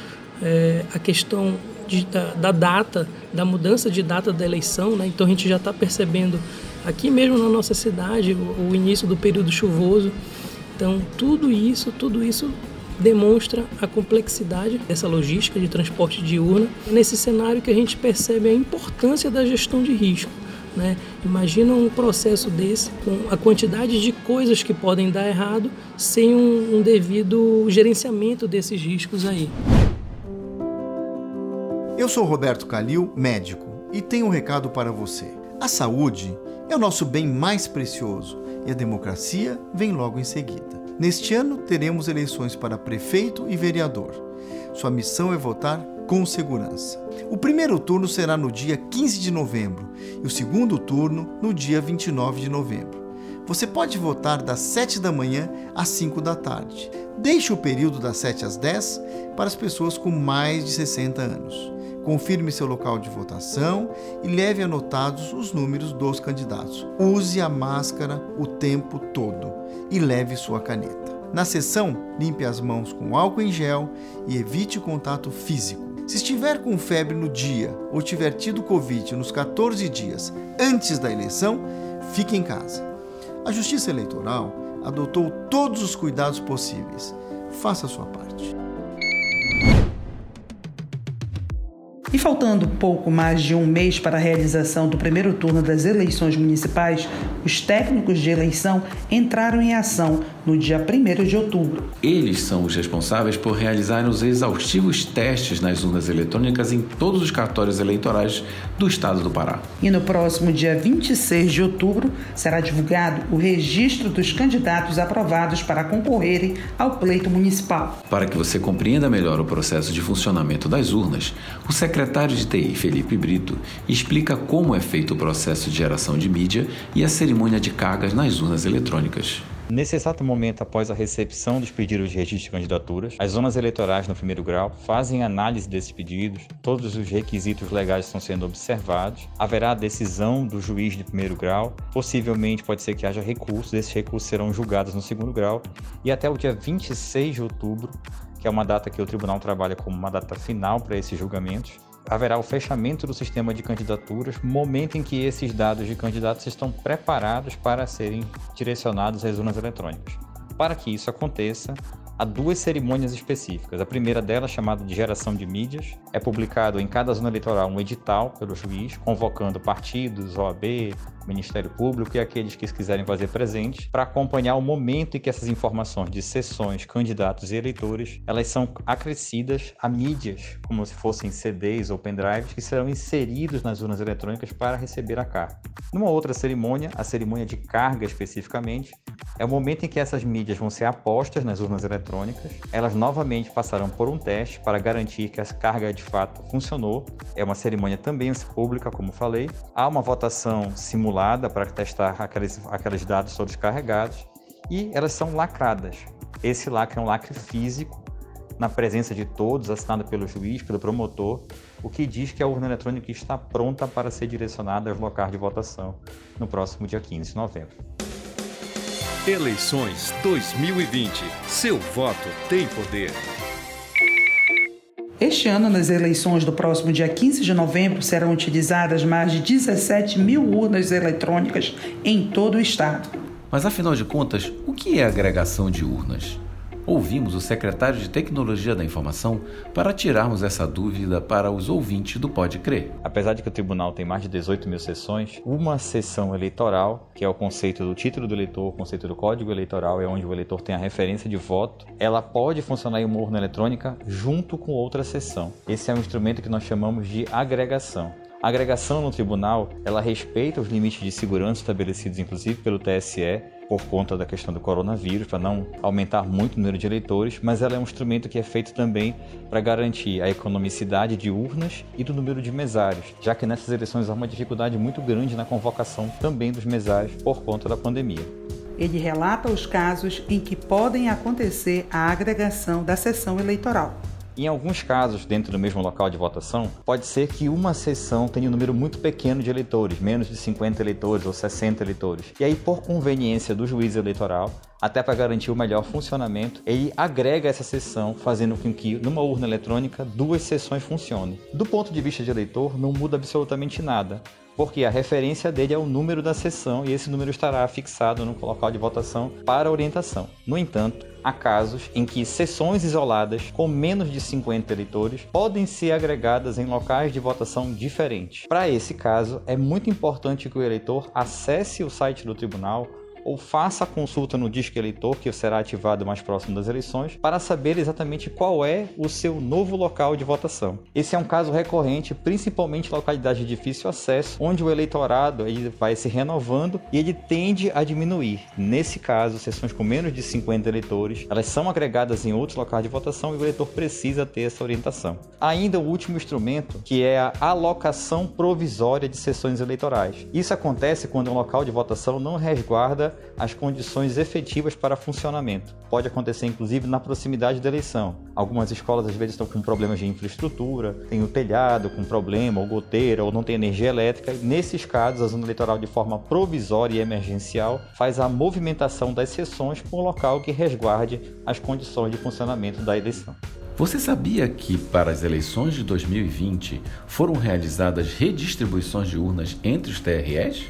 é, 0.42 0.84
a 0.92 0.98
questão 0.98 1.54
de, 1.88 2.04
da, 2.04 2.34
da, 2.34 2.52
data, 2.52 3.08
da 3.32 3.44
mudança 3.44 3.90
de 3.90 4.02
data 4.02 4.32
da 4.32 4.44
eleição, 4.44 4.94
né, 4.94 5.06
então 5.06 5.26
a 5.26 5.30
gente 5.30 5.48
já 5.48 5.56
está 5.56 5.72
percebendo 5.72 6.38
aqui 6.84 7.10
mesmo 7.10 7.38
na 7.38 7.48
nossa 7.48 7.72
cidade, 7.72 8.34
o, 8.34 8.70
o 8.70 8.74
início 8.74 9.08
do 9.08 9.16
período 9.16 9.50
chuvoso. 9.50 10.12
Então, 10.76 11.00
tudo 11.16 11.50
isso, 11.50 11.92
tudo 11.92 12.22
isso 12.22 12.50
demonstra 12.98 13.64
a 13.80 13.86
complexidade 13.86 14.78
dessa 14.78 15.08
logística 15.08 15.58
de 15.58 15.68
transporte 15.68 16.22
de 16.22 16.38
urna. 16.38 16.68
Nesse 16.90 17.16
cenário 17.16 17.62
que 17.62 17.70
a 17.70 17.74
gente 17.74 17.96
percebe 17.96 18.48
a 18.48 18.52
importância 18.52 19.30
da 19.30 19.44
gestão 19.44 19.82
de 19.82 19.92
risco. 19.92 20.30
Né? 20.76 20.96
Imagina 21.24 21.72
um 21.72 21.88
processo 21.88 22.50
desse 22.50 22.90
com 23.04 23.32
a 23.32 23.36
quantidade 23.36 24.00
de 24.00 24.10
coisas 24.12 24.62
que 24.62 24.74
podem 24.74 25.10
dar 25.10 25.28
errado 25.28 25.70
sem 25.96 26.34
um, 26.34 26.78
um 26.78 26.82
devido 26.82 27.64
gerenciamento 27.68 28.48
desses 28.48 28.80
riscos 28.80 29.24
aí. 29.24 29.48
Eu 31.96 32.08
sou 32.08 32.24
Roberto 32.24 32.66
Calil, 32.66 33.12
médico, 33.14 33.66
e 33.92 34.02
tenho 34.02 34.26
um 34.26 34.30
recado 34.30 34.68
para 34.68 34.90
você. 34.90 35.26
A 35.60 35.68
saúde 35.68 36.36
é 36.68 36.74
o 36.74 36.78
nosso 36.78 37.04
bem 37.04 37.26
mais 37.26 37.68
precioso 37.68 38.42
e 38.66 38.70
a 38.70 38.74
democracia 38.74 39.58
vem 39.72 39.92
logo 39.92 40.18
em 40.18 40.24
seguida. 40.24 40.82
Neste 40.98 41.34
ano 41.34 41.58
teremos 41.58 42.08
eleições 42.08 42.56
para 42.56 42.78
prefeito 42.78 43.46
e 43.48 43.56
vereador. 43.56 44.23
Sua 44.74 44.90
missão 44.90 45.32
é 45.32 45.36
votar 45.36 45.80
com 46.06 46.24
segurança. 46.26 46.98
O 47.30 47.36
primeiro 47.36 47.78
turno 47.78 48.06
será 48.06 48.36
no 48.36 48.50
dia 48.50 48.76
15 48.76 49.18
de 49.18 49.30
novembro 49.30 49.88
e 50.22 50.26
o 50.26 50.30
segundo 50.30 50.78
turno 50.78 51.38
no 51.40 51.54
dia 51.54 51.80
29 51.80 52.40
de 52.40 52.50
novembro. 52.50 53.04
Você 53.46 53.66
pode 53.66 53.98
votar 53.98 54.42
das 54.42 54.60
7 54.60 55.00
da 55.00 55.12
manhã 55.12 55.50
às 55.74 55.88
5 55.88 56.20
da 56.20 56.34
tarde. 56.34 56.90
Deixe 57.18 57.52
o 57.52 57.56
período 57.56 57.98
das 57.98 58.16
7 58.16 58.44
às 58.44 58.56
10 58.56 59.00
para 59.36 59.46
as 59.46 59.54
pessoas 59.54 59.98
com 59.98 60.10
mais 60.10 60.64
de 60.64 60.70
60 60.70 61.20
anos. 61.20 61.72
Confirme 62.04 62.52
seu 62.52 62.66
local 62.66 62.98
de 62.98 63.08
votação 63.08 63.90
e 64.22 64.28
leve 64.28 64.62
anotados 64.62 65.32
os 65.32 65.52
números 65.52 65.92
dos 65.92 66.20
candidatos. 66.20 66.86
Use 66.98 67.40
a 67.40 67.48
máscara 67.48 68.22
o 68.38 68.46
tempo 68.46 68.98
todo 68.98 69.52
e 69.90 69.98
leve 69.98 70.36
sua 70.36 70.60
caneta. 70.60 71.13
Na 71.34 71.44
sessão, 71.44 71.96
limpe 72.16 72.44
as 72.44 72.60
mãos 72.60 72.92
com 72.92 73.16
álcool 73.16 73.42
em 73.42 73.50
gel 73.50 73.90
e 74.28 74.36
evite 74.36 74.78
o 74.78 74.80
contato 74.80 75.32
físico. 75.32 75.82
Se 76.06 76.18
estiver 76.18 76.62
com 76.62 76.78
febre 76.78 77.16
no 77.16 77.28
dia 77.28 77.76
ou 77.92 78.00
tiver 78.00 78.30
tido 78.34 78.62
Covid 78.62 79.16
nos 79.16 79.32
14 79.32 79.88
dias 79.88 80.32
antes 80.60 80.96
da 81.00 81.10
eleição, 81.10 81.58
fique 82.12 82.36
em 82.36 82.42
casa. 82.44 82.84
A 83.44 83.50
Justiça 83.50 83.90
Eleitoral 83.90 84.54
adotou 84.84 85.28
todos 85.50 85.82
os 85.82 85.96
cuidados 85.96 86.38
possíveis. 86.38 87.12
Faça 87.50 87.86
a 87.86 87.88
sua 87.88 88.06
parte. 88.06 88.54
E 92.12 92.18
faltando 92.18 92.68
pouco 92.68 93.10
mais 93.10 93.42
de 93.42 93.56
um 93.56 93.66
mês 93.66 93.98
para 93.98 94.18
a 94.18 94.20
realização 94.20 94.88
do 94.88 94.96
primeiro 94.96 95.32
turno 95.32 95.60
das 95.60 95.84
eleições 95.84 96.36
municipais, 96.36 97.08
os 97.44 97.60
técnicos 97.60 98.20
de 98.20 98.30
eleição 98.30 98.84
entraram 99.10 99.60
em 99.60 99.74
ação 99.74 100.20
no 100.46 100.56
dia 100.58 100.84
1 100.84 101.24
de 101.24 101.36
outubro. 101.36 101.84
Eles 102.02 102.40
são 102.40 102.64
os 102.64 102.74
responsáveis 102.74 103.36
por 103.36 103.52
realizar 103.56 104.08
os 104.08 104.22
exaustivos 104.22 105.04
testes 105.04 105.60
nas 105.60 105.84
urnas 105.84 106.08
eletrônicas 106.08 106.72
em 106.72 106.80
todos 106.80 107.22
os 107.22 107.30
cartórios 107.30 107.80
eleitorais 107.80 108.44
do 108.78 108.86
estado 108.86 109.20
do 109.20 109.30
Pará. 109.30 109.60
E 109.82 109.90
no 109.90 110.00
próximo 110.00 110.52
dia 110.52 110.78
26 110.78 111.52
de 111.52 111.62
outubro 111.62 112.12
será 112.34 112.60
divulgado 112.60 113.22
o 113.32 113.36
registro 113.36 114.08
dos 114.08 114.32
candidatos 114.32 114.98
aprovados 114.98 115.62
para 115.62 115.84
concorrerem 115.84 116.54
ao 116.78 116.96
pleito 116.98 117.30
municipal. 117.30 118.02
Para 118.10 118.26
que 118.26 118.36
você 118.36 118.58
compreenda 118.58 119.08
melhor 119.08 119.40
o 119.40 119.44
processo 119.44 119.92
de 119.92 120.00
funcionamento 120.00 120.68
das 120.68 120.92
urnas, 120.92 121.34
o 121.68 121.72
secretário 121.72 122.36
de 122.36 122.46
TI, 122.46 122.74
Felipe 122.74 123.16
Brito, 123.16 123.58
explica 123.88 124.36
como 124.36 124.74
é 124.74 124.80
feito 124.80 125.14
o 125.14 125.16
processo 125.16 125.70
de 125.70 125.76
geração 125.76 126.18
de 126.18 126.28
mídia 126.28 126.66
e 126.94 127.04
a 127.04 127.08
cerimônia 127.08 127.60
de 127.60 127.70
cargas 127.70 128.12
nas 128.12 128.40
urnas 128.40 128.64
eletrônicas. 128.64 129.42
Nesse 129.70 129.96
exato 129.96 130.22
momento, 130.22 130.62
após 130.62 130.90
a 130.90 130.94
recepção 130.94 131.58
dos 131.58 131.70
pedidos 131.70 132.10
de 132.10 132.18
registro 132.18 132.44
de 132.44 132.50
candidaturas, 132.50 133.16
as 133.18 133.30
zonas 133.30 133.56
eleitorais 133.56 134.06
no 134.06 134.14
primeiro 134.14 134.44
grau 134.44 134.70
fazem 134.84 135.24
análise 135.24 135.66
desses 135.66 135.90
pedidos, 135.90 136.46
todos 136.60 136.94
os 136.94 137.08
requisitos 137.08 137.70
legais 137.70 138.04
estão 138.04 138.20
sendo 138.20 138.44
observados, 138.44 139.26
haverá 139.38 139.70
a 139.70 139.74
decisão 139.74 140.46
do 140.46 140.60
juiz 140.60 140.94
de 140.94 141.02
primeiro 141.02 141.34
grau, 141.34 141.74
possivelmente 141.92 142.62
pode 142.62 142.82
ser 142.82 142.94
que 142.94 143.06
haja 143.06 143.22
recursos, 143.22 143.72
esses 143.72 143.92
recursos 143.92 144.28
serão 144.28 144.52
julgados 144.52 144.94
no 144.94 145.00
segundo 145.00 145.32
grau, 145.32 145.62
e 146.04 146.12
até 146.12 146.28
o 146.28 146.36
dia 146.36 146.52
26 146.52 147.34
de 147.34 147.42
outubro 147.42 147.88
que 148.44 148.48
é 148.48 148.50
uma 148.50 148.62
data 148.62 148.90
que 148.90 149.00
o 149.00 149.06
tribunal 149.06 149.40
trabalha 149.40 149.74
como 149.74 149.96
uma 149.96 150.10
data 150.10 150.34
final 150.34 150.78
para 150.78 150.98
esses 150.98 151.18
julgamentos, 151.18 151.80
haverá 152.08 152.38
o 152.38 152.42
fechamento 152.42 153.06
do 153.06 153.14
sistema 153.14 153.54
de 153.54 153.62
candidaturas, 153.62 154.38
momento 154.42 154.96
em 154.96 155.02
que 155.02 155.24
esses 155.24 155.52
dados 155.52 155.86
de 155.86 155.94
candidatos 155.94 156.46
estão 156.46 156.70
preparados 156.70 157.54
para 157.56 157.86
serem 157.86 158.22
direcionados 158.54 159.24
às 159.24 159.38
urnas 159.38 159.56
eletrônicas. 159.56 160.18
Para 160.56 160.74
que 160.74 160.92
isso 160.92 161.10
aconteça, 161.10 161.74
há 162.18 162.24
duas 162.24 162.58
cerimônias 162.58 163.12
específicas. 163.12 163.80
A 163.80 163.86
primeira 163.86 164.22
delas, 164.22 164.50
chamada 164.50 164.84
de 164.84 164.94
geração 164.94 165.34
de 165.34 165.46
mídias, 165.46 165.98
é 166.12 166.20
publicado 166.20 166.80
em 166.80 166.86
cada 166.86 167.12
zona 167.12 167.28
eleitoral 167.28 167.68
um 167.68 167.80
edital 167.80 168.30
pelo 168.30 168.54
juiz, 168.54 168.96
convocando 168.96 169.58
partidos, 169.60 170.36
OAB, 170.36 170.94
Ministério 171.26 171.70
Público 171.70 172.16
e 172.16 172.20
aqueles 172.20 172.54
que 172.54 172.70
quiserem 172.72 173.04
fazer 173.04 173.28
presente 173.28 173.88
para 173.90 174.02
acompanhar 174.02 174.56
o 174.56 174.60
momento 174.60 175.16
em 175.16 175.20
que 175.20 175.30
essas 175.30 175.48
informações 175.48 176.10
de 176.10 176.20
sessões, 176.22 176.84
candidatos 176.84 177.50
e 177.50 177.56
eleitores, 177.56 178.20
elas 178.26 178.46
são 178.46 178.68
acrescidas 178.86 179.74
a 179.80 179.88
mídias, 179.88 180.58
como 180.66 180.84
se 180.84 180.94
fossem 180.94 181.30
CDs 181.30 181.90
ou 181.90 181.98
pendrives 181.98 182.52
que 182.52 182.60
serão 182.60 182.88
inseridos 182.88 183.62
nas 183.62 183.80
urnas 183.80 184.00
eletrônicas 184.00 184.52
para 184.52 184.76
receber 184.76 185.18
a 185.18 185.24
carta. 185.24 185.70
Numa 185.92 186.10
outra 186.10 186.34
cerimônia, 186.34 186.90
a 186.94 187.04
cerimônia 187.04 187.46
de 187.46 187.56
carga 187.56 188.04
especificamente, 188.04 188.92
é 189.38 189.44
o 189.44 189.48
momento 189.48 189.84
em 189.84 189.88
que 189.88 189.98
essas 189.98 190.22
mídias 190.22 190.58
vão 190.58 190.70
ser 190.70 190.84
apostas 190.84 191.44
nas 191.44 191.60
urnas 191.60 191.84
eletrônicas. 191.84 192.03
Elas 192.72 192.94
novamente 192.94 193.50
passarão 193.50 193.88
por 193.88 194.08
um 194.08 194.18
teste 194.18 194.60
para 194.60 194.78
garantir 194.78 195.28
que 195.28 195.40
essa 195.40 195.54
carga 195.54 195.92
de 195.92 196.02
fato 196.02 196.42
funcionou. 196.50 197.04
É 197.34 197.42
uma 197.42 197.54
cerimônia 197.54 197.98
também 197.98 198.32
pública, 198.54 198.90
como 198.90 199.12
falei. 199.12 199.50
Há 199.74 199.88
uma 199.88 200.00
votação 200.00 200.74
simulada 200.76 201.50
para 201.50 201.66
testar 201.66 202.16
aqueles, 202.18 202.60
aqueles 202.70 203.04
dados 203.04 203.36
todos 203.36 203.56
carregados 203.56 204.26
e 204.70 204.90
elas 204.94 205.12
são 205.12 205.34
lacradas. 205.34 206.04
Esse 206.42 206.70
lacre 206.70 206.98
é 206.98 207.02
um 207.02 207.06
lacre 207.06 207.34
físico, 207.34 208.04
na 208.58 208.68
presença 208.68 209.14
de 209.14 209.24
todos, 209.24 209.70
assinado 209.70 210.04
pelo 210.04 210.26
juiz, 210.26 210.62
pelo 210.62 210.78
promotor, 210.78 211.42
o 211.82 211.90
que 211.90 212.06
diz 212.06 212.32
que 212.32 212.42
a 212.42 212.46
urna 212.46 212.66
eletrônica 212.66 213.10
está 213.10 213.36
pronta 213.36 213.86
para 213.86 214.10
ser 214.10 214.26
direcionada 214.26 214.90
aos 214.90 215.00
locais 215.00 215.32
de 215.32 215.36
votação 215.36 215.96
no 216.38 216.46
próximo 216.46 216.86
dia 216.86 217.00
15 217.00 217.30
de 217.30 217.36
novembro. 217.36 218.03
Eleições 219.26 220.12
2020. 220.22 221.24
Seu 221.48 221.78
voto 221.78 222.28
tem 222.46 222.66
poder. 222.66 223.10
Este 225.18 225.48
ano, 225.48 225.70
nas 225.70 225.88
eleições 225.88 226.44
do 226.44 226.52
próximo 226.52 226.92
dia 226.92 227.08
15 227.08 227.40
de 227.40 227.54
novembro, 227.54 228.02
serão 228.02 228.34
utilizadas 228.34 229.02
mais 229.02 229.32
de 229.32 229.40
17 229.40 230.18
mil 230.18 230.44
urnas 230.54 230.92
eletrônicas 230.92 231.74
em 232.04 232.26
todo 232.26 232.56
o 232.56 232.60
estado. 232.60 233.08
Mas 233.50 233.64
afinal 233.64 233.94
de 233.94 234.04
contas, 234.04 234.52
o 234.66 234.74
que 234.74 235.00
é 235.00 235.06
agregação 235.06 235.70
de 235.70 235.86
urnas? 235.86 236.38
Ouvimos 236.86 237.34
o 237.34 237.40
secretário 237.40 237.98
de 237.98 238.08
Tecnologia 238.08 238.74
da 238.74 238.84
Informação 238.84 239.40
para 239.72 239.92
tirarmos 239.92 240.42
essa 240.42 240.66
dúvida 240.66 241.20
para 241.20 241.50
os 241.50 241.68
ouvintes 241.68 242.20
do 242.20 242.28
Pode 242.28 242.58
Crer. 242.58 242.90
Apesar 243.02 243.34
de 243.34 243.42
que 243.42 243.48
o 243.48 243.52
tribunal 243.52 243.92
tem 243.92 244.04
mais 244.04 244.22
de 244.22 244.28
18 244.28 244.68
mil 244.68 244.78
sessões, 244.78 245.40
uma 245.44 245.78
sessão 245.78 246.34
eleitoral, 246.34 247.10
que 247.14 247.24
é 247.24 247.28
o 247.28 247.34
conceito 247.34 247.84
do 247.84 247.94
título 247.94 248.26
do 248.26 248.34
eleitor, 248.34 248.68
o 248.68 248.72
conceito 248.72 249.08
do 249.08 249.16
código 249.16 249.50
eleitoral, 249.50 250.00
é 250.00 250.06
onde 250.06 250.26
o 250.26 250.32
eleitor 250.32 250.60
tem 250.60 250.74
a 250.74 250.78
referência 250.78 251.28
de 251.28 251.36
voto, 251.36 251.86
ela 251.98 252.20
pode 252.20 252.60
funcionar 252.62 253.00
em 253.00 253.04
uma 253.04 253.20
urna 253.20 253.38
eletrônica 253.38 253.96
junto 254.06 254.58
com 254.58 254.72
outra 254.72 255.02
sessão. 255.02 255.52
Esse 255.68 255.90
é 255.90 255.94
um 255.94 255.98
instrumento 255.98 256.42
que 256.42 256.48
nós 256.48 256.64
chamamos 256.64 257.08
de 257.08 257.26
agregação. 257.32 258.12
A 258.44 258.48
agregação 258.48 259.00
no 259.00 259.10
tribunal, 259.10 259.70
ela 259.86 260.02
respeita 260.02 260.60
os 260.60 260.68
limites 260.68 261.00
de 261.00 261.10
segurança 261.10 261.62
estabelecidos 261.62 262.18
inclusive 262.18 262.60
pelo 262.60 262.78
TSE, 262.78 263.40
por 263.68 263.82
conta 263.86 264.16
da 264.16 264.26
questão 264.26 264.52
do 264.52 264.60
coronavírus, 264.60 265.26
para 265.26 265.38
não 265.38 265.66
aumentar 265.82 266.22
muito 266.24 266.54
o 266.54 266.58
número 266.58 266.78
de 266.78 266.86
eleitores, 266.86 267.40
mas 267.42 267.62
ela 267.62 267.76
é 267.76 267.78
um 267.78 267.82
instrumento 267.82 268.28
que 268.28 268.38
é 268.38 268.42
feito 268.42 268.74
também 268.74 269.14
para 269.48 269.60
garantir 269.60 270.22
a 270.22 270.28
economicidade 270.28 271.16
de 271.16 271.30
urnas 271.30 271.84
e 271.96 272.04
do 272.04 272.12
número 272.12 272.40
de 272.40 272.50
mesários, 272.52 273.06
já 273.20 273.34
que 273.34 273.46
nessas 273.46 273.68
eleições 273.68 274.08
há 274.08 274.12
uma 274.12 274.28
dificuldade 274.28 274.76
muito 274.76 275.00
grande 275.00 275.36
na 275.36 275.44
convocação 275.44 276.08
também 276.20 276.52
dos 276.52 276.64
mesários 276.64 277.14
por 277.22 277.42
conta 277.42 277.68
da 277.68 277.76
pandemia. 277.76 278.26
Ele 278.76 278.98
relata 278.98 279.50
os 279.50 279.66
casos 279.66 280.22
em 280.28 280.40
que 280.40 280.56
podem 280.56 281.08
acontecer 281.08 281.86
a 281.90 282.10
agregação 282.10 282.82
da 282.82 282.96
sessão 282.96 283.38
eleitoral. 283.38 283.94
Em 284.36 284.48
alguns 284.48 284.82
casos, 284.82 285.24
dentro 285.24 285.52
do 285.52 285.58
mesmo 285.60 285.80
local 285.80 286.10
de 286.10 286.16
votação, 286.16 286.68
pode 286.84 287.06
ser 287.06 287.28
que 287.28 287.48
uma 287.48 287.72
sessão 287.72 288.26
tenha 288.26 288.48
um 288.48 288.50
número 288.50 288.74
muito 288.74 288.98
pequeno 288.98 289.40
de 289.40 289.48
eleitores, 289.48 290.00
menos 290.00 290.26
de 290.26 290.36
50 290.36 290.82
eleitores 290.82 291.24
ou 291.24 291.32
60 291.32 291.84
eleitores. 291.84 292.32
E 292.40 292.44
aí, 292.44 292.56
por 292.56 292.82
conveniência 292.82 293.54
do 293.54 293.64
juiz 293.64 293.94
eleitoral, 293.94 294.50
até 294.82 295.04
para 295.04 295.14
garantir 295.14 295.52
o 295.52 295.56
melhor 295.56 295.84
funcionamento, 295.84 296.62
ele 296.66 296.92
agrega 296.96 297.48
essa 297.48 297.62
sessão, 297.62 298.12
fazendo 298.12 298.56
com 298.56 298.74
que 298.74 298.96
numa 298.96 299.22
urna 299.22 299.46
eletrônica 299.46 300.04
duas 300.04 300.42
sessões 300.42 300.82
funcionem. 300.82 301.38
Do 301.52 301.64
ponto 301.64 301.92
de 301.92 302.00
vista 302.00 302.24
de 302.24 302.30
eleitor, 302.30 302.76
não 302.76 302.92
muda 302.92 303.16
absolutamente 303.16 303.80
nada 303.80 304.20
porque 304.56 304.84
a 304.84 304.90
referência 304.90 305.50
dele 305.50 305.74
é 305.74 305.78
o 305.78 305.86
número 305.86 306.22
da 306.22 306.34
sessão 306.34 306.84
e 306.84 306.92
esse 306.92 307.10
número 307.10 307.30
estará 307.30 307.66
fixado 307.68 308.24
no 308.24 308.36
local 308.40 308.70
de 308.70 308.78
votação 308.78 309.30
para 309.44 309.70
orientação. 309.70 310.28
No 310.46 310.56
entanto, 310.56 311.06
há 311.22 311.32
casos 311.32 311.90
em 311.94 312.04
que 312.04 312.24
sessões 312.24 312.84
isoladas 312.84 313.50
com 313.50 313.66
menos 313.66 314.10
de 314.10 314.20
50 314.20 314.72
eleitores 314.72 315.22
podem 315.32 315.66
ser 315.66 315.92
agregadas 315.92 316.58
em 316.58 316.66
locais 316.66 317.12
de 317.12 317.20
votação 317.20 317.72
diferentes. 317.72 318.46
Para 318.46 318.68
esse 318.68 318.94
caso, 318.94 319.42
é 319.46 319.56
muito 319.56 319.88
importante 319.88 320.50
que 320.50 320.58
o 320.58 320.62
eleitor 320.62 321.10
acesse 321.14 321.82
o 321.82 321.90
site 321.90 322.26
do 322.26 322.34
tribunal 322.34 322.86
ou 323.24 323.36
faça 323.36 323.84
a 323.84 323.86
consulta 323.86 324.36
no 324.36 324.50
disco 324.50 324.78
eleitor, 324.78 325.16
que 325.16 325.32
será 325.32 325.58
ativado 325.58 326.04
mais 326.04 326.20
próximo 326.20 326.54
das 326.54 326.68
eleições, 326.68 327.16
para 327.16 327.38
saber 327.38 327.78
exatamente 327.78 328.30
qual 328.30 328.64
é 328.64 328.86
o 328.98 329.08
seu 329.08 329.40
novo 329.40 329.76
local 329.76 330.14
de 330.14 330.22
votação. 330.22 330.78
Esse 330.94 331.16
é 331.16 331.18
um 331.18 331.24
caso 331.24 331.50
recorrente, 331.50 332.14
principalmente 332.14 332.88
em 332.88 332.94
localidades 332.94 333.40
de 333.40 333.46
difícil 333.46 333.88
acesso, 333.88 334.36
onde 334.38 334.62
o 334.62 334.70
eleitorado 334.70 335.46
ele 335.46 335.70
vai 335.70 335.96
se 335.96 336.08
renovando 336.08 336.80
e 336.92 336.98
ele 336.98 337.14
tende 337.14 337.70
a 337.74 337.82
diminuir. 337.82 338.40
Nesse 338.56 338.98
caso, 338.98 339.38
sessões 339.38 339.72
com 339.72 339.82
menos 339.82 340.12
de 340.12 340.22
50 340.22 340.68
eleitores, 340.68 341.26
elas 341.30 341.46
são 341.46 341.68
agregadas 341.68 342.26
em 342.26 342.32
outros 342.32 342.56
locais 342.56 342.82
de 342.82 342.88
votação 342.88 343.34
e 343.34 343.38
o 343.38 343.42
eleitor 343.42 343.66
precisa 343.66 344.26
ter 344.26 344.42
essa 344.42 344.62
orientação. 344.62 345.18
Ainda 345.40 345.78
o 345.78 345.86
último 345.86 346.16
instrumento, 346.16 346.80
que 346.84 347.02
é 347.02 347.18
a 347.18 347.32
alocação 347.40 348.26
provisória 348.26 349.08
de 349.08 349.16
sessões 349.16 349.60
eleitorais. 349.60 350.26
Isso 350.32 350.52
acontece 350.52 351.08
quando 351.08 351.30
um 351.30 351.34
local 351.34 351.64
de 351.64 351.70
votação 351.70 352.20
não 352.20 352.36
resguarda 352.36 353.13
as 353.38 353.54
condições 353.54 354.18
efetivas 354.18 354.74
para 354.74 354.96
funcionamento. 354.96 355.74
Pode 355.90 356.06
acontecer 356.06 356.46
inclusive 356.46 356.86
na 356.86 357.00
proximidade 357.00 357.60
da 357.60 357.68
eleição. 357.68 358.16
Algumas 358.34 358.70
escolas 358.70 359.06
às 359.06 359.14
vezes 359.14 359.34
estão 359.34 359.46
com 359.46 359.60
problemas 359.60 359.98
de 359.98 360.06
infraestrutura, 360.06 360.94
tem 361.08 361.22
o 361.22 361.28
telhado 361.28 361.90
com 361.90 362.04
problema, 362.04 362.60
ou 362.60 362.66
goteira, 362.66 363.24
ou 363.24 363.32
não 363.32 363.42
tem 363.42 363.54
energia 363.54 363.88
elétrica. 363.88 364.32
Nesses 364.32 364.84
casos, 364.84 365.22
a 365.22 365.28
zona 365.28 365.44
eleitoral 365.44 365.78
de 365.78 365.86
forma 365.86 366.18
provisória 366.18 366.94
e 366.94 367.00
emergencial 367.00 367.80
faz 367.94 368.18
a 368.20 368.28
movimentação 368.28 369.12
das 369.12 369.28
sessões 369.28 369.82
com 369.82 369.98
o 369.98 370.04
local 370.04 370.40
que 370.40 370.50
resguarde 370.50 371.20
as 371.44 371.58
condições 371.58 372.10
de 372.10 372.18
funcionamento 372.18 372.82
da 372.82 372.96
eleição. 372.96 373.34
Você 373.76 373.98
sabia 373.98 374.48
que, 374.48 374.78
para 374.78 375.10
as 375.10 375.24
eleições 375.24 375.74
de 375.74 375.82
2020, 375.82 376.80
foram 377.08 377.34
realizadas 377.34 378.14
redistribuições 378.14 379.08
de 379.08 379.18
urnas 379.18 379.56
entre 379.64 379.90
os 379.90 379.98
TREs? 379.98 380.66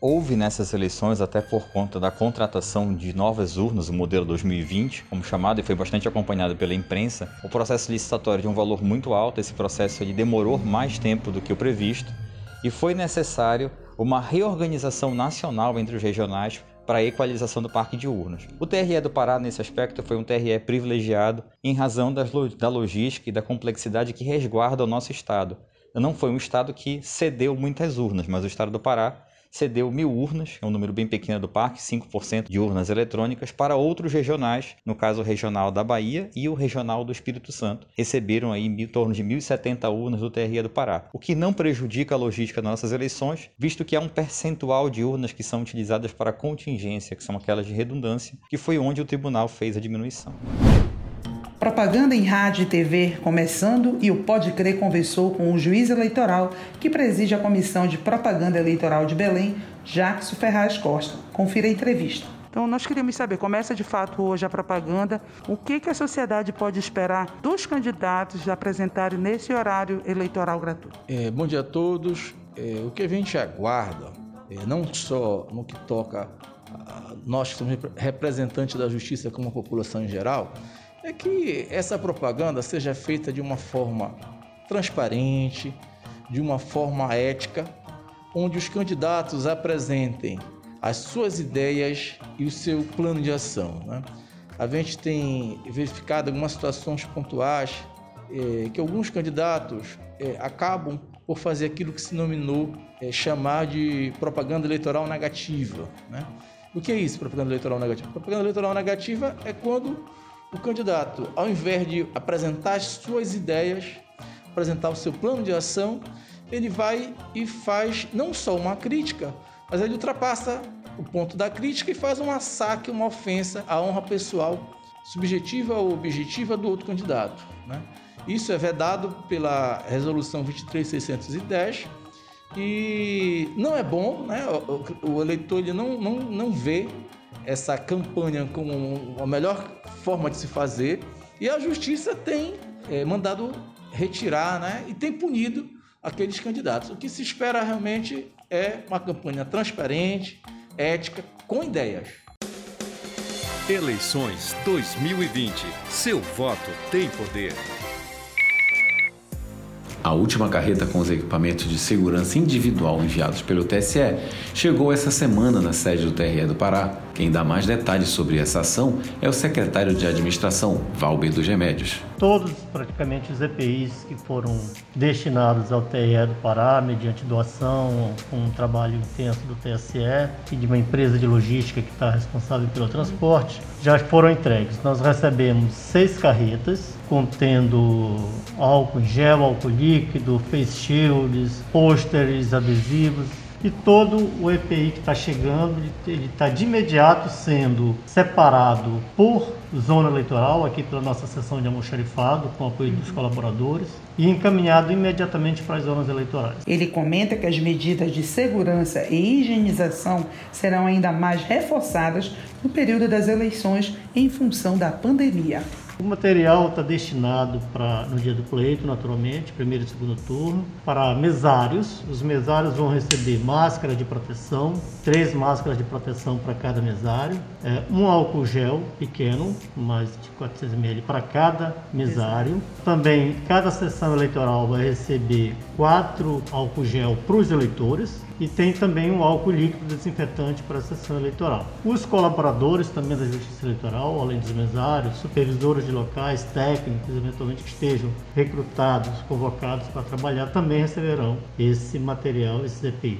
Houve 0.00 0.36
nessas 0.36 0.72
eleições, 0.72 1.20
até 1.20 1.40
por 1.40 1.68
conta 1.68 1.98
da 1.98 2.10
contratação 2.10 2.94
de 2.94 3.14
novas 3.14 3.56
urnas, 3.56 3.88
o 3.88 3.92
modelo 3.92 4.24
2020, 4.24 5.04
como 5.04 5.24
chamado, 5.24 5.60
e 5.60 5.62
foi 5.62 5.74
bastante 5.74 6.08
acompanhado 6.08 6.56
pela 6.56 6.74
imprensa, 6.74 7.28
o 7.42 7.48
processo 7.48 7.90
licitatório 7.90 8.42
de 8.42 8.48
um 8.48 8.54
valor 8.54 8.82
muito 8.82 9.14
alto, 9.14 9.40
esse 9.40 9.52
processo 9.52 10.02
ele 10.02 10.12
demorou 10.12 10.58
mais 10.58 10.98
tempo 10.98 11.30
do 11.30 11.40
que 11.40 11.52
o 11.52 11.56
previsto, 11.56 12.12
e 12.64 12.70
foi 12.70 12.94
necessário 12.94 13.70
uma 13.98 14.20
reorganização 14.20 15.14
nacional 15.14 15.78
entre 15.78 15.96
os 15.96 16.02
regionais 16.02 16.62
para 16.86 16.98
a 16.98 17.04
equalização 17.04 17.62
do 17.62 17.68
parque 17.68 17.96
de 17.96 18.06
urnas. 18.06 18.46
O 18.60 18.66
TRE 18.66 19.00
do 19.00 19.10
Pará, 19.10 19.38
nesse 19.38 19.60
aspecto, 19.60 20.02
foi 20.02 20.16
um 20.16 20.22
TRE 20.22 20.58
privilegiado 20.60 21.42
em 21.62 21.74
razão 21.74 22.12
das, 22.12 22.30
da 22.56 22.68
logística 22.68 23.28
e 23.28 23.32
da 23.32 23.42
complexidade 23.42 24.12
que 24.12 24.24
resguarda 24.24 24.84
o 24.84 24.86
nosso 24.86 25.10
estado. 25.10 25.56
Não 25.94 26.14
foi 26.14 26.30
um 26.30 26.36
estado 26.36 26.72
que 26.74 27.00
cedeu 27.02 27.56
muitas 27.56 27.98
urnas, 27.98 28.26
mas 28.28 28.44
o 28.44 28.46
estado 28.46 28.70
do 28.70 28.78
Pará 28.78 29.26
cedeu 29.56 29.90
mil 29.90 30.12
urnas, 30.12 30.58
é 30.60 30.66
um 30.66 30.70
número 30.70 30.92
bem 30.92 31.06
pequeno 31.06 31.40
do 31.40 31.48
parque, 31.48 31.80
5% 31.80 32.50
de 32.50 32.58
urnas 32.58 32.90
eletrônicas, 32.90 33.50
para 33.50 33.74
outros 33.74 34.12
regionais, 34.12 34.76
no 34.84 34.94
caso 34.94 35.22
o 35.22 35.24
regional 35.24 35.70
da 35.70 35.82
Bahia 35.82 36.30
e 36.36 36.48
o 36.48 36.54
regional 36.54 37.04
do 37.04 37.12
Espírito 37.12 37.50
Santo. 37.52 37.86
Receberam 37.96 38.52
aí 38.52 38.66
em 38.66 38.86
torno 38.86 39.14
de 39.14 39.24
1.070 39.24 39.90
urnas 39.90 40.20
do 40.20 40.30
TRE 40.30 40.62
do 40.62 40.70
Pará, 40.70 41.08
o 41.12 41.18
que 41.18 41.34
não 41.34 41.52
prejudica 41.52 42.14
a 42.14 42.18
logística 42.18 42.60
das 42.60 42.70
nossas 42.70 42.92
eleições, 42.92 43.50
visto 43.58 43.84
que 43.84 43.96
há 43.96 44.00
um 44.00 44.08
percentual 44.08 44.90
de 44.90 45.02
urnas 45.02 45.32
que 45.32 45.42
são 45.42 45.62
utilizadas 45.62 46.12
para 46.12 46.32
contingência, 46.32 47.16
que 47.16 47.24
são 47.24 47.36
aquelas 47.36 47.66
de 47.66 47.72
redundância, 47.72 48.38
que 48.50 48.58
foi 48.58 48.78
onde 48.78 49.00
o 49.00 49.04
tribunal 49.04 49.48
fez 49.48 49.76
a 49.76 49.80
diminuição. 49.80 50.34
Propaganda 51.66 52.14
em 52.14 52.22
rádio 52.22 52.62
e 52.62 52.66
TV 52.66 53.18
começando 53.24 53.98
e 54.00 54.08
o 54.08 54.22
Pode 54.22 54.52
Crer 54.52 54.78
conversou 54.78 55.34
com 55.34 55.52
o 55.52 55.58
juiz 55.58 55.90
eleitoral 55.90 56.52
que 56.78 56.88
preside 56.88 57.34
a 57.34 57.40
Comissão 57.40 57.88
de 57.88 57.98
Propaganda 57.98 58.56
Eleitoral 58.56 59.04
de 59.04 59.16
Belém, 59.16 59.56
Jackson 59.84 60.36
Ferraz 60.36 60.78
Costa. 60.78 61.18
Confira 61.32 61.66
a 61.66 61.70
entrevista. 61.70 62.24
Então, 62.48 62.68
nós 62.68 62.86
queríamos 62.86 63.16
saber, 63.16 63.36
começa 63.36 63.74
de 63.74 63.82
fato 63.82 64.22
hoje 64.22 64.46
a 64.46 64.48
propaganda, 64.48 65.20
o 65.48 65.56
que, 65.56 65.80
que 65.80 65.90
a 65.90 65.94
sociedade 65.94 66.52
pode 66.52 66.78
esperar 66.78 67.26
dos 67.42 67.66
candidatos 67.66 68.48
apresentarem 68.48 69.18
nesse 69.18 69.52
horário 69.52 70.00
eleitoral 70.06 70.60
gratuito? 70.60 70.96
É, 71.08 71.32
bom 71.32 71.48
dia 71.48 71.60
a 71.60 71.64
todos. 71.64 72.32
É, 72.56 72.80
o 72.86 72.92
que 72.92 73.02
a 73.02 73.08
gente 73.08 73.36
aguarda, 73.36 74.12
é, 74.48 74.64
não 74.64 74.84
só 74.94 75.48
no 75.50 75.64
que 75.64 75.76
toca 75.80 76.28
a 76.72 77.14
nós 77.26 77.52
que 77.52 77.58
somos 77.58 77.76
representantes 77.96 78.76
da 78.76 78.88
justiça 78.88 79.32
como 79.32 79.48
a 79.48 79.52
população 79.52 80.04
em 80.04 80.08
geral, 80.08 80.52
é 81.06 81.12
que 81.12 81.68
essa 81.70 81.96
propaganda 81.96 82.60
seja 82.62 82.92
feita 82.92 83.32
de 83.32 83.40
uma 83.40 83.56
forma 83.56 84.16
transparente, 84.68 85.72
de 86.28 86.40
uma 86.40 86.58
forma 86.58 87.14
ética, 87.14 87.64
onde 88.34 88.58
os 88.58 88.68
candidatos 88.68 89.46
apresentem 89.46 90.36
as 90.82 90.96
suas 90.96 91.38
ideias 91.38 92.18
e 92.38 92.44
o 92.44 92.50
seu 92.50 92.82
plano 92.96 93.22
de 93.22 93.30
ação. 93.30 93.84
Né? 93.86 94.02
A 94.58 94.66
gente 94.66 94.98
tem 94.98 95.60
verificado 95.70 96.28
algumas 96.28 96.52
situações 96.52 97.04
pontuais 97.04 97.72
é, 98.28 98.68
que 98.70 98.80
alguns 98.80 99.08
candidatos 99.08 99.96
é, 100.18 100.36
acabam 100.40 100.98
por 101.24 101.38
fazer 101.38 101.66
aquilo 101.66 101.92
que 101.92 102.00
se 102.00 102.16
nominou 102.16 102.74
é, 103.00 103.12
chamar 103.12 103.68
de 103.68 104.12
propaganda 104.18 104.66
eleitoral 104.66 105.06
negativa. 105.06 105.88
Né? 106.10 106.26
O 106.74 106.80
que 106.80 106.90
é 106.90 106.96
isso, 106.96 107.16
propaganda 107.16 107.50
eleitoral 107.50 107.78
negativa? 107.78 108.10
Propaganda 108.10 108.42
eleitoral 108.42 108.74
negativa 108.74 109.36
é 109.44 109.52
quando 109.52 110.04
o 110.52 110.58
candidato, 110.58 111.30
ao 111.34 111.48
invés 111.48 111.86
de 111.86 112.06
apresentar 112.14 112.74
as 112.74 112.84
suas 112.84 113.34
ideias, 113.34 113.84
apresentar 114.50 114.90
o 114.90 114.96
seu 114.96 115.12
plano 115.12 115.42
de 115.42 115.52
ação, 115.52 116.00
ele 116.50 116.68
vai 116.68 117.14
e 117.34 117.46
faz 117.46 118.06
não 118.12 118.32
só 118.32 118.56
uma 118.56 118.76
crítica, 118.76 119.34
mas 119.70 119.80
ele 119.80 119.94
ultrapassa 119.94 120.62
o 120.98 121.02
ponto 121.02 121.36
da 121.36 121.50
crítica 121.50 121.90
e 121.90 121.94
faz 121.94 122.20
um 122.20 122.38
saque, 122.40 122.90
uma 122.90 123.06
ofensa 123.06 123.64
à 123.66 123.80
honra 123.80 124.02
pessoal, 124.02 124.76
subjetiva 125.04 125.74
ou 125.74 125.92
objetiva 125.92 126.56
do 126.56 126.68
outro 126.68 126.86
candidato. 126.86 127.44
Né? 127.66 127.82
Isso 128.26 128.52
é 128.52 128.58
vedado 128.58 129.24
pela 129.28 129.82
Resolução 129.88 130.42
23610 130.42 131.86
e 132.56 133.52
não 133.56 133.76
é 133.76 133.82
bom, 133.82 134.24
né? 134.26 134.46
o, 134.46 135.10
o 135.10 135.20
eleitor 135.20 135.58
ele 135.58 135.72
não, 135.72 136.00
não, 136.00 136.14
não 136.14 136.52
vê 136.52 136.88
essa 137.46 137.78
campanha 137.78 138.44
como 138.52 139.16
a 139.20 139.26
melhor 139.26 139.80
forma 140.02 140.28
de 140.28 140.36
se 140.36 140.48
fazer 140.48 141.00
e 141.40 141.48
a 141.48 141.58
justiça 141.58 142.14
tem 142.14 142.54
é, 142.90 143.04
mandado 143.04 143.52
retirar 143.92 144.60
né? 144.60 144.84
e 144.88 144.94
tem 144.94 145.12
punido 145.12 145.70
aqueles 146.02 146.38
candidatos. 146.40 146.90
O 146.90 146.96
que 146.96 147.08
se 147.08 147.22
espera 147.22 147.62
realmente 147.62 148.30
é 148.50 148.80
uma 148.88 149.00
campanha 149.00 149.44
transparente, 149.44 150.42
ética, 150.76 151.24
com 151.46 151.62
ideias. 151.62 152.08
Eleições 153.68 154.54
2020. 154.64 155.66
Seu 155.88 156.20
voto 156.20 156.70
tem 156.90 157.08
poder. 157.10 157.52
A 160.02 160.12
última 160.12 160.48
carreta 160.48 160.86
com 160.86 161.00
os 161.00 161.10
equipamentos 161.10 161.68
de 161.68 161.78
segurança 161.78 162.38
individual 162.38 163.02
enviados 163.02 163.42
pelo 163.42 163.64
TSE 163.64 164.16
chegou 164.54 164.92
essa 164.92 165.10
semana 165.10 165.60
na 165.60 165.72
sede 165.72 166.04
do 166.04 166.12
TRE 166.12 166.46
do 166.46 166.54
Pará. 166.54 167.00
Quem 167.14 167.30
dá 167.30 167.42
mais 167.42 167.66
detalhes 167.66 168.08
sobre 168.08 168.38
essa 168.38 168.60
ação 168.60 168.98
é 169.20 169.28
o 169.28 169.32
secretário 169.32 169.94
de 169.94 170.06
administração, 170.06 170.82
Valber 170.94 171.32
dos 171.32 171.46
Remédios. 171.46 172.00
Todos, 172.18 172.50
praticamente, 172.72 173.30
os 173.30 173.42
EPIs 173.42 174.06
que 174.08 174.14
foram 174.14 174.58
destinados 174.94 175.70
ao 175.70 175.82
TRE 175.82 176.26
do 176.26 176.34
Pará, 176.40 176.80
mediante 176.80 177.22
doação, 177.24 178.14
com 178.30 178.38
um 178.38 178.50
trabalho 178.50 178.94
intenso 178.94 179.40
do 179.46 179.54
TSE 179.56 180.30
e 180.50 180.56
de 180.56 180.66
uma 180.66 180.78
empresa 180.78 181.18
de 181.18 181.26
logística 181.26 181.82
que 181.82 181.90
está 181.90 182.10
responsável 182.10 182.68
pelo 182.68 182.88
transporte, 182.88 183.60
já 183.82 183.98
foram 183.98 184.30
entregues. 184.30 184.82
Nós 184.82 184.98
recebemos 184.98 185.74
seis 185.74 186.16
carretas 186.16 186.94
contendo 187.06 188.16
álcool 188.56 189.00
em 189.00 189.04
gel, 189.04 189.44
álcool 189.44 189.68
líquido, 189.68 190.38
face 190.50 190.72
shields, 190.72 191.62
pôsteres, 191.70 192.54
adesivos 192.54 193.26
e 193.62 193.70
todo 193.70 194.30
o 194.40 194.50
EPI 194.50 194.92
que 194.92 195.00
está 195.00 195.14
chegando, 195.14 195.82
ele 196.06 196.26
está 196.26 196.48
de 196.48 196.64
imediato 196.64 197.30
sendo 197.30 197.94
separado 198.06 199.02
por 199.16 199.52
zona 199.74 200.08
eleitoral, 200.08 200.64
aqui 200.64 200.82
pela 200.82 201.02
nossa 201.02 201.26
sessão 201.26 201.60
de 201.60 201.66
almoxarifado, 201.66 202.48
com 202.56 202.64
o 202.64 202.68
apoio 202.68 202.92
dos 202.92 203.10
colaboradores, 203.10 203.88
e 204.16 204.28
encaminhado 204.28 204.92
imediatamente 204.92 205.62
para 205.62 205.76
as 205.76 205.84
zonas 205.84 206.08
eleitorais. 206.08 206.58
Ele 206.66 206.86
comenta 206.86 207.36
que 207.36 207.46
as 207.46 207.58
medidas 207.58 208.12
de 208.12 208.22
segurança 208.22 209.06
e 209.10 209.40
higienização 209.40 210.26
serão 210.52 210.86
ainda 210.86 211.12
mais 211.12 211.42
reforçadas 211.42 212.32
no 212.62 212.70
período 212.70 213.08
das 213.08 213.28
eleições 213.28 213.96
em 214.14 214.28
função 214.28 214.78
da 214.78 214.90
pandemia. 214.90 215.62
O 215.98 216.04
material 216.04 216.68
está 216.68 216.82
destinado 216.82 217.58
para 217.72 218.02
no 218.02 218.20
dia 218.20 218.34
do 218.34 218.42
pleito, 218.42 218.86
naturalmente, 218.86 219.50
primeiro 219.50 219.82
e 219.82 219.88
segundo 219.88 220.14
turno, 220.26 220.62
para 220.84 221.14
mesários. 221.14 222.04
Os 222.10 222.20
mesários 222.20 222.74
vão 222.74 222.90
receber 222.90 223.42
máscara 223.42 223.96
de 223.96 224.04
proteção, 224.04 224.74
três 225.02 225.32
máscaras 225.32 225.78
de 225.78 225.84
proteção 225.84 226.36
para 226.36 226.52
cada 226.52 226.82
mesário, 226.82 227.40
é, 227.64 227.82
um 227.90 228.06
álcool 228.06 228.44
gel 228.44 228.82
pequeno, 228.98 229.56
mais 229.74 230.10
de 230.20 230.28
400 230.36 230.74
ml 230.74 231.00
para 231.00 231.22
cada 231.22 231.74
mesário. 231.94 232.60
Também 232.84 233.36
cada 233.48 233.70
sessão 233.70 234.14
eleitoral 234.14 234.66
vai 234.66 234.84
receber 234.84 235.56
quatro 235.78 236.42
álcool 236.52 236.84
gel 236.84 237.16
para 237.26 237.36
os 237.36 237.50
eleitores 237.50 238.25
e 238.38 238.46
tem 238.46 238.72
também 238.72 239.10
um 239.10 239.22
álcool 239.22 239.50
líquido 239.50 239.84
desinfetante 239.86 240.62
para 240.62 240.78
a 240.78 240.82
sessão 240.82 241.18
eleitoral. 241.18 241.66
Os 241.84 242.04
colaboradores 242.04 242.88
também 242.88 243.16
da 243.16 243.24
Justiça 243.24 243.64
Eleitoral, 243.64 244.20
além 244.20 244.38
dos 244.38 244.52
mesários, 244.52 245.16
supervisores 245.16 245.86
de 245.86 245.92
locais, 245.92 246.42
técnicos, 246.54 247.16
eventualmente 247.16 247.62
que 247.62 247.68
estejam 247.70 248.10
recrutados, 248.34 249.10
convocados 249.28 249.86
para 249.88 250.02
trabalhar, 250.02 250.46
também 250.46 250.80
receberão 250.80 251.38
esse 251.58 251.98
material, 251.98 252.64
esses 252.64 252.82
EPIs. 252.84 253.18